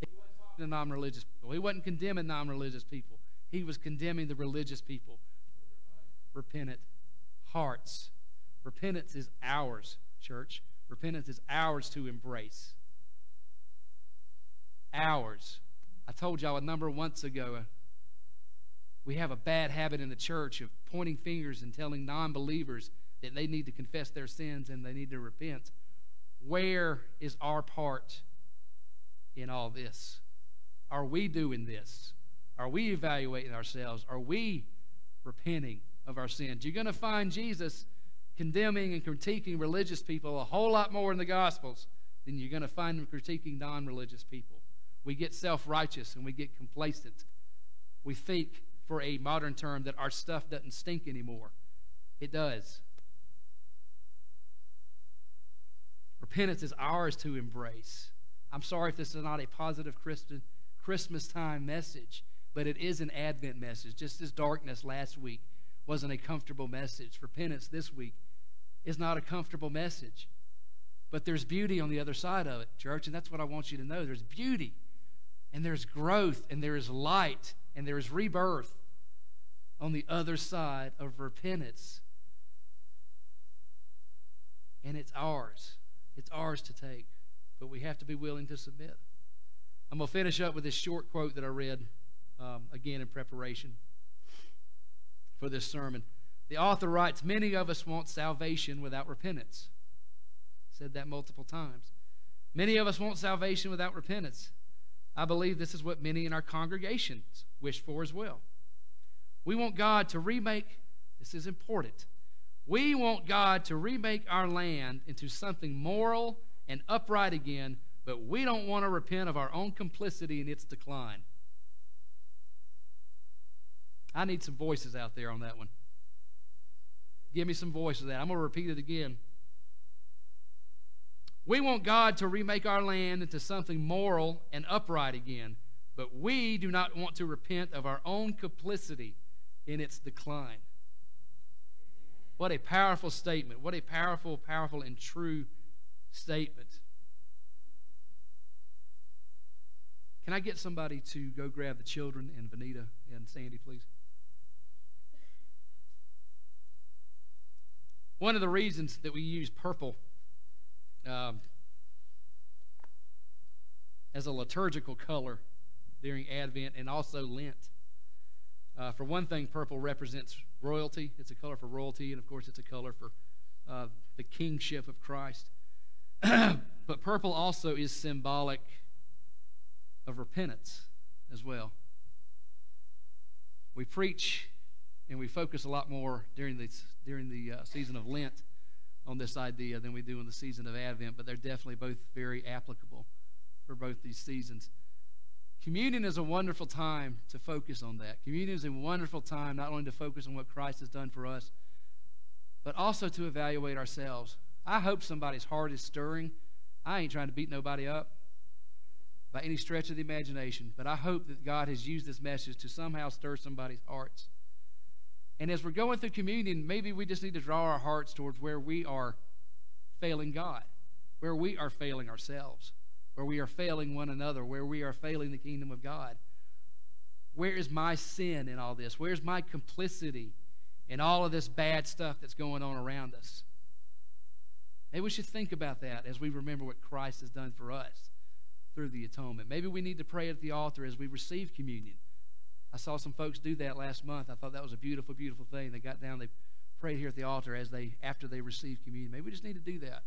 He 0.00 0.08
wasn't 0.16 0.38
talking 0.38 0.64
to 0.64 0.66
non 0.68 0.90
religious 0.90 1.24
people. 1.24 1.52
He 1.52 1.58
wasn't 1.58 1.84
condemning 1.84 2.26
non 2.26 2.48
religious 2.48 2.84
people. 2.84 3.18
He 3.50 3.62
was 3.62 3.76
condemning 3.76 4.28
the 4.28 4.34
religious 4.34 4.80
people 4.80 5.18
repentant 6.34 6.80
hearts. 7.52 8.10
Repentance 8.64 9.14
is 9.14 9.30
ours, 9.42 9.98
church. 10.20 10.62
Repentance 10.88 11.28
is 11.28 11.40
ours 11.48 11.88
to 11.90 12.06
embrace. 12.06 12.74
Ours. 14.94 15.58
I 16.06 16.12
told 16.12 16.40
y'all 16.40 16.56
a 16.56 16.60
number 16.60 16.86
of 16.86 16.94
months 16.94 17.24
ago, 17.24 17.56
uh, 17.58 17.62
we 19.04 19.16
have 19.16 19.30
a 19.30 19.36
bad 19.36 19.70
habit 19.70 20.00
in 20.00 20.08
the 20.08 20.16
church 20.16 20.60
of 20.60 20.70
pointing 20.90 21.16
fingers 21.16 21.62
and 21.62 21.74
telling 21.74 22.06
non 22.06 22.32
believers 22.32 22.90
that 23.22 23.34
they 23.34 23.46
need 23.46 23.66
to 23.66 23.72
confess 23.72 24.10
their 24.10 24.26
sins 24.26 24.70
and 24.70 24.84
they 24.84 24.92
need 24.92 25.10
to 25.10 25.18
repent. 25.18 25.72
Where 26.46 27.00
is 27.20 27.36
our 27.40 27.62
part 27.62 28.20
in 29.34 29.50
all 29.50 29.70
this? 29.70 30.20
Are 30.90 31.04
we 31.04 31.28
doing 31.28 31.66
this? 31.66 32.12
Are 32.58 32.68
we 32.68 32.92
evaluating 32.92 33.52
ourselves? 33.52 34.06
Are 34.08 34.18
we 34.18 34.64
repenting 35.24 35.80
of 36.06 36.18
our 36.18 36.28
sins? 36.28 36.64
You're 36.64 36.74
going 36.74 36.86
to 36.86 36.92
find 36.92 37.32
Jesus 37.32 37.86
condemning 38.36 38.92
and 38.94 39.04
critiquing 39.04 39.58
religious 39.58 40.02
people 40.02 40.40
a 40.40 40.44
whole 40.44 40.70
lot 40.70 40.92
more 40.92 41.10
in 41.12 41.18
the 41.18 41.24
Gospels 41.24 41.86
than 42.26 42.38
you're 42.38 42.50
going 42.50 42.62
to 42.62 42.68
find 42.68 42.98
him 42.98 43.06
critiquing 43.12 43.58
non 43.58 43.86
religious 43.86 44.22
people. 44.22 44.53
We 45.04 45.14
get 45.14 45.34
self 45.34 45.64
righteous 45.66 46.16
and 46.16 46.24
we 46.24 46.32
get 46.32 46.56
complacent. 46.56 47.24
We 48.04 48.14
think, 48.14 48.62
for 48.86 49.00
a 49.00 49.18
modern 49.18 49.54
term, 49.54 49.84
that 49.84 49.94
our 49.98 50.10
stuff 50.10 50.48
doesn't 50.48 50.72
stink 50.72 51.08
anymore. 51.08 51.50
It 52.20 52.32
does. 52.32 52.80
Repentance 56.20 56.62
is 56.62 56.72
ours 56.78 57.16
to 57.16 57.36
embrace. 57.36 58.08
I'm 58.52 58.62
sorry 58.62 58.90
if 58.90 58.96
this 58.96 59.14
is 59.14 59.22
not 59.22 59.42
a 59.42 59.46
positive 59.46 59.94
Christmas 60.82 61.28
time 61.28 61.66
message, 61.66 62.24
but 62.54 62.66
it 62.66 62.76
is 62.78 63.00
an 63.00 63.10
Advent 63.10 63.60
message. 63.60 63.96
Just 63.96 64.20
as 64.20 64.32
darkness 64.32 64.84
last 64.84 65.18
week 65.18 65.40
wasn't 65.86 66.12
a 66.12 66.16
comfortable 66.16 66.68
message, 66.68 67.18
repentance 67.20 67.68
this 67.68 67.92
week 67.92 68.14
is 68.84 68.98
not 68.98 69.16
a 69.16 69.20
comfortable 69.20 69.70
message. 69.70 70.28
But 71.10 71.24
there's 71.24 71.44
beauty 71.44 71.80
on 71.80 71.90
the 71.90 72.00
other 72.00 72.14
side 72.14 72.46
of 72.46 72.60
it, 72.60 72.68
church, 72.78 73.06
and 73.06 73.14
that's 73.14 73.30
what 73.30 73.40
I 73.40 73.44
want 73.44 73.70
you 73.70 73.78
to 73.78 73.84
know. 73.84 74.04
There's 74.04 74.22
beauty, 74.22 74.72
and 75.54 75.64
there's 75.64 75.84
growth, 75.84 76.42
and 76.50 76.62
there 76.62 76.74
is 76.74 76.90
light, 76.90 77.54
and 77.76 77.86
there 77.86 77.96
is 77.96 78.10
rebirth 78.10 78.74
on 79.80 79.92
the 79.92 80.04
other 80.08 80.36
side 80.36 80.90
of 80.98 81.20
repentance. 81.20 82.00
And 84.82 84.96
it's 84.96 85.12
ours. 85.14 85.76
It's 86.16 86.28
ours 86.32 86.60
to 86.62 86.74
take, 86.74 87.06
but 87.60 87.68
we 87.68 87.80
have 87.80 87.96
to 87.98 88.04
be 88.04 88.16
willing 88.16 88.48
to 88.48 88.56
submit. 88.56 88.96
I'm 89.92 89.98
going 89.98 90.08
to 90.08 90.12
finish 90.12 90.40
up 90.40 90.56
with 90.56 90.64
this 90.64 90.74
short 90.74 91.10
quote 91.12 91.36
that 91.36 91.44
I 91.44 91.48
read 91.48 91.86
um, 92.40 92.64
again 92.72 93.00
in 93.00 93.06
preparation 93.06 93.76
for 95.38 95.48
this 95.48 95.64
sermon. 95.64 96.02
The 96.48 96.58
author 96.58 96.88
writes 96.88 97.22
Many 97.22 97.54
of 97.54 97.70
us 97.70 97.86
want 97.86 98.08
salvation 98.08 98.80
without 98.80 99.08
repentance. 99.08 99.68
Said 100.76 100.94
that 100.94 101.06
multiple 101.06 101.44
times. 101.44 101.92
Many 102.54 102.76
of 102.76 102.88
us 102.88 102.98
want 102.98 103.18
salvation 103.18 103.70
without 103.70 103.94
repentance. 103.94 104.50
I 105.16 105.24
believe 105.24 105.58
this 105.58 105.74
is 105.74 105.84
what 105.84 106.02
many 106.02 106.26
in 106.26 106.32
our 106.32 106.42
congregations 106.42 107.44
wish 107.60 107.80
for 107.80 108.02
as 108.02 108.12
well. 108.12 108.40
We 109.44 109.54
want 109.54 109.76
God 109.76 110.08
to 110.10 110.18
remake, 110.18 110.80
this 111.18 111.34
is 111.34 111.46
important, 111.46 112.06
we 112.66 112.94
want 112.94 113.26
God 113.26 113.64
to 113.66 113.76
remake 113.76 114.24
our 114.28 114.48
land 114.48 115.00
into 115.06 115.28
something 115.28 115.74
moral 115.74 116.38
and 116.66 116.82
upright 116.88 117.34
again, 117.34 117.76
but 118.06 118.24
we 118.24 118.44
don't 118.44 118.66
want 118.66 118.84
to 118.84 118.88
repent 118.88 119.28
of 119.28 119.36
our 119.36 119.52
own 119.52 119.72
complicity 119.72 120.40
in 120.40 120.48
its 120.48 120.64
decline. 120.64 121.18
I 124.14 124.24
need 124.24 124.42
some 124.42 124.54
voices 124.54 124.94
out 124.94 125.14
there 125.14 125.30
on 125.30 125.40
that 125.40 125.58
one. 125.58 125.68
Give 127.34 127.48
me 127.48 127.54
some 127.54 127.72
voices 127.72 128.06
that. 128.06 128.20
I'm 128.20 128.28
going 128.28 128.38
to 128.38 128.42
repeat 128.42 128.70
it 128.70 128.78
again. 128.78 129.18
We 131.46 131.60
want 131.60 131.82
God 131.82 132.16
to 132.18 132.28
remake 132.28 132.64
our 132.64 132.80
land 132.80 133.22
into 133.22 133.38
something 133.38 133.84
moral 133.84 134.42
and 134.52 134.64
upright 134.68 135.14
again, 135.14 135.56
but 135.94 136.16
we 136.16 136.56
do 136.56 136.70
not 136.70 136.96
want 136.96 137.16
to 137.16 137.26
repent 137.26 137.74
of 137.74 137.84
our 137.84 138.00
own 138.04 138.32
complicity 138.32 139.16
in 139.66 139.80
its 139.80 139.98
decline. 139.98 140.58
What 142.38 142.50
a 142.50 142.58
powerful 142.58 143.10
statement. 143.10 143.60
What 143.60 143.74
a 143.74 143.80
powerful, 143.80 144.38
powerful, 144.38 144.82
and 144.82 144.98
true 144.98 145.44
statement. 146.10 146.80
Can 150.24 150.32
I 150.32 150.40
get 150.40 150.58
somebody 150.58 151.00
to 151.12 151.28
go 151.30 151.48
grab 151.48 151.76
the 151.76 151.84
children 151.84 152.30
and 152.38 152.50
Vanita 152.50 152.86
and 153.14 153.28
Sandy, 153.28 153.58
please? 153.58 153.84
One 158.18 158.34
of 158.34 158.40
the 158.40 158.48
reasons 158.48 158.96
that 159.02 159.12
we 159.12 159.20
use 159.20 159.50
purple 159.50 159.96
um, 161.06 161.40
as 164.14 164.26
a 164.26 164.32
liturgical 164.32 164.94
color 164.94 165.40
during 166.02 166.28
Advent 166.28 166.74
and 166.76 166.88
also 166.88 167.22
Lent. 167.22 167.70
Uh, 168.78 168.92
for 168.92 169.04
one 169.04 169.26
thing, 169.26 169.46
purple 169.46 169.80
represents 169.80 170.36
royalty. 170.60 171.12
It's 171.18 171.30
a 171.30 171.34
color 171.34 171.56
for 171.56 171.66
royalty, 171.66 172.12
and 172.12 172.18
of 172.18 172.26
course, 172.26 172.48
it's 172.48 172.58
a 172.58 172.62
color 172.62 172.92
for 172.92 173.12
uh, 173.70 173.86
the 174.16 174.22
kingship 174.22 174.88
of 174.88 175.00
Christ. 175.00 175.50
but 176.22 177.02
purple 177.02 177.32
also 177.32 177.76
is 177.76 177.92
symbolic 177.92 178.60
of 180.06 180.18
repentance 180.18 180.82
as 181.32 181.44
well. 181.44 181.72
We 183.74 183.84
preach 183.84 184.48
and 185.08 185.18
we 185.18 185.28
focus 185.28 185.64
a 185.64 185.68
lot 185.68 185.90
more 185.90 186.26
during 186.34 186.56
the, 186.56 186.68
during 187.04 187.28
the 187.28 187.52
uh, 187.52 187.64
season 187.64 187.96
of 187.96 188.06
Lent 188.06 188.42
on 189.06 189.18
this 189.18 189.36
idea 189.36 189.80
than 189.80 189.92
we 189.92 190.02
do 190.02 190.20
in 190.20 190.26
the 190.26 190.32
season 190.32 190.66
of 190.66 190.76
Advent, 190.76 191.16
but 191.16 191.26
they're 191.26 191.36
definitely 191.36 191.74
both 191.74 191.98
very 192.14 192.44
applicable 192.46 193.06
for 193.66 193.74
both 193.74 194.02
these 194.02 194.18
seasons. 194.18 194.70
Communion 195.62 196.04
is 196.04 196.18
a 196.18 196.22
wonderful 196.22 196.66
time 196.66 197.20
to 197.30 197.38
focus 197.38 197.82
on 197.82 197.98
that. 197.98 198.22
Communion 198.24 198.54
is 198.54 198.64
a 198.64 198.72
wonderful 198.72 199.20
time 199.20 199.56
not 199.56 199.70
only 199.70 199.84
to 199.84 199.92
focus 199.92 200.26
on 200.26 200.34
what 200.34 200.48
Christ 200.48 200.80
has 200.80 200.88
done 200.88 201.10
for 201.10 201.26
us, 201.26 201.52
but 202.62 202.76
also 202.76 203.08
to 203.08 203.26
evaluate 203.26 203.76
ourselves. 203.76 204.36
I 204.66 204.80
hope 204.80 205.02
somebody's 205.02 205.44
heart 205.44 205.72
is 205.72 205.80
stirring. 205.80 206.32
I 206.84 207.00
ain't 207.00 207.12
trying 207.12 207.28
to 207.28 207.32
beat 207.32 207.50
nobody 207.50 207.86
up 207.86 208.10
by 209.32 209.40
any 209.40 209.56
stretch 209.56 209.90
of 209.90 209.96
the 209.96 210.02
imagination, 210.02 210.72
but 210.76 210.86
I 210.86 210.96
hope 210.96 211.28
that 211.28 211.44
God 211.44 211.68
has 211.68 211.88
used 211.88 212.06
this 212.06 212.20
message 212.20 212.56
to 212.58 212.68
somehow 212.68 213.08
stir 213.08 213.36
somebody's 213.36 213.82
hearts. 213.86 214.28
And 215.40 215.50
as 215.50 215.64
we're 215.64 215.70
going 215.70 215.98
through 215.98 216.10
communion, 216.10 216.66
maybe 216.66 216.92
we 216.92 217.06
just 217.06 217.22
need 217.22 217.34
to 217.34 217.40
draw 217.40 217.62
our 217.62 217.78
hearts 217.78 218.14
towards 218.14 218.40
where 218.40 218.60
we 218.60 218.84
are 218.84 219.16
failing 220.00 220.32
God, 220.32 220.62
where 221.20 221.34
we 221.34 221.58
are 221.58 221.70
failing 221.70 222.08
ourselves 222.08 222.72
where 223.14 223.24
we 223.24 223.38
are 223.38 223.46
failing 223.46 223.94
one 223.94 224.08
another, 224.08 224.44
where 224.44 224.66
we 224.66 224.82
are 224.82 224.92
failing 224.92 225.30
the 225.30 225.38
kingdom 225.38 225.70
of 225.70 225.82
God. 225.82 226.16
Where 227.34 227.54
is 227.54 227.70
my 227.70 227.94
sin 227.94 228.48
in 228.48 228.58
all 228.58 228.74
this? 228.74 228.98
Where's 228.98 229.22
my 229.22 229.40
complicity 229.40 230.34
in 230.88 231.00
all 231.00 231.24
of 231.24 231.32
this 231.32 231.48
bad 231.48 231.86
stuff 231.86 232.16
that's 232.20 232.34
going 232.34 232.62
on 232.62 232.76
around 232.76 233.14
us? 233.14 233.44
Maybe 234.92 235.02
we 235.02 235.10
should 235.10 235.26
think 235.26 235.52
about 235.52 235.80
that 235.80 236.06
as 236.06 236.20
we 236.20 236.28
remember 236.28 236.64
what 236.64 236.80
Christ 236.80 237.20
has 237.20 237.30
done 237.30 237.52
for 237.56 237.72
us 237.72 238.10
through 238.74 238.90
the 238.90 239.04
atonement. 239.04 239.48
Maybe 239.48 239.66
we 239.66 239.80
need 239.80 239.98
to 239.98 240.04
pray 240.04 240.28
at 240.28 240.40
the 240.40 240.52
altar 240.52 240.84
as 240.84 240.98
we 240.98 241.06
receive 241.06 241.54
communion. 241.54 241.96
I 242.74 242.76
saw 242.76 242.96
some 242.96 243.12
folks 243.12 243.38
do 243.38 243.54
that 243.56 243.76
last 243.76 244.04
month. 244.04 244.28
I 244.28 244.34
thought 244.34 244.52
that 244.54 244.62
was 244.62 244.72
a 244.72 244.76
beautiful, 244.76 245.14
beautiful 245.14 245.46
thing. 245.48 245.70
They 245.70 245.78
got 245.78 246.02
down, 246.02 246.18
they 246.18 246.28
prayed 246.80 246.98
here 246.98 247.06
at 247.08 247.14
the 247.14 247.22
altar 247.22 247.54
as 247.54 247.70
they 247.70 247.94
after 248.02 248.26
they 248.26 248.40
received 248.40 248.82
communion. 248.82 249.12
Maybe 249.12 249.26
we 249.26 249.30
just 249.30 249.44
need 249.44 249.54
to 249.54 249.60
do 249.60 249.78
that. 249.78 250.02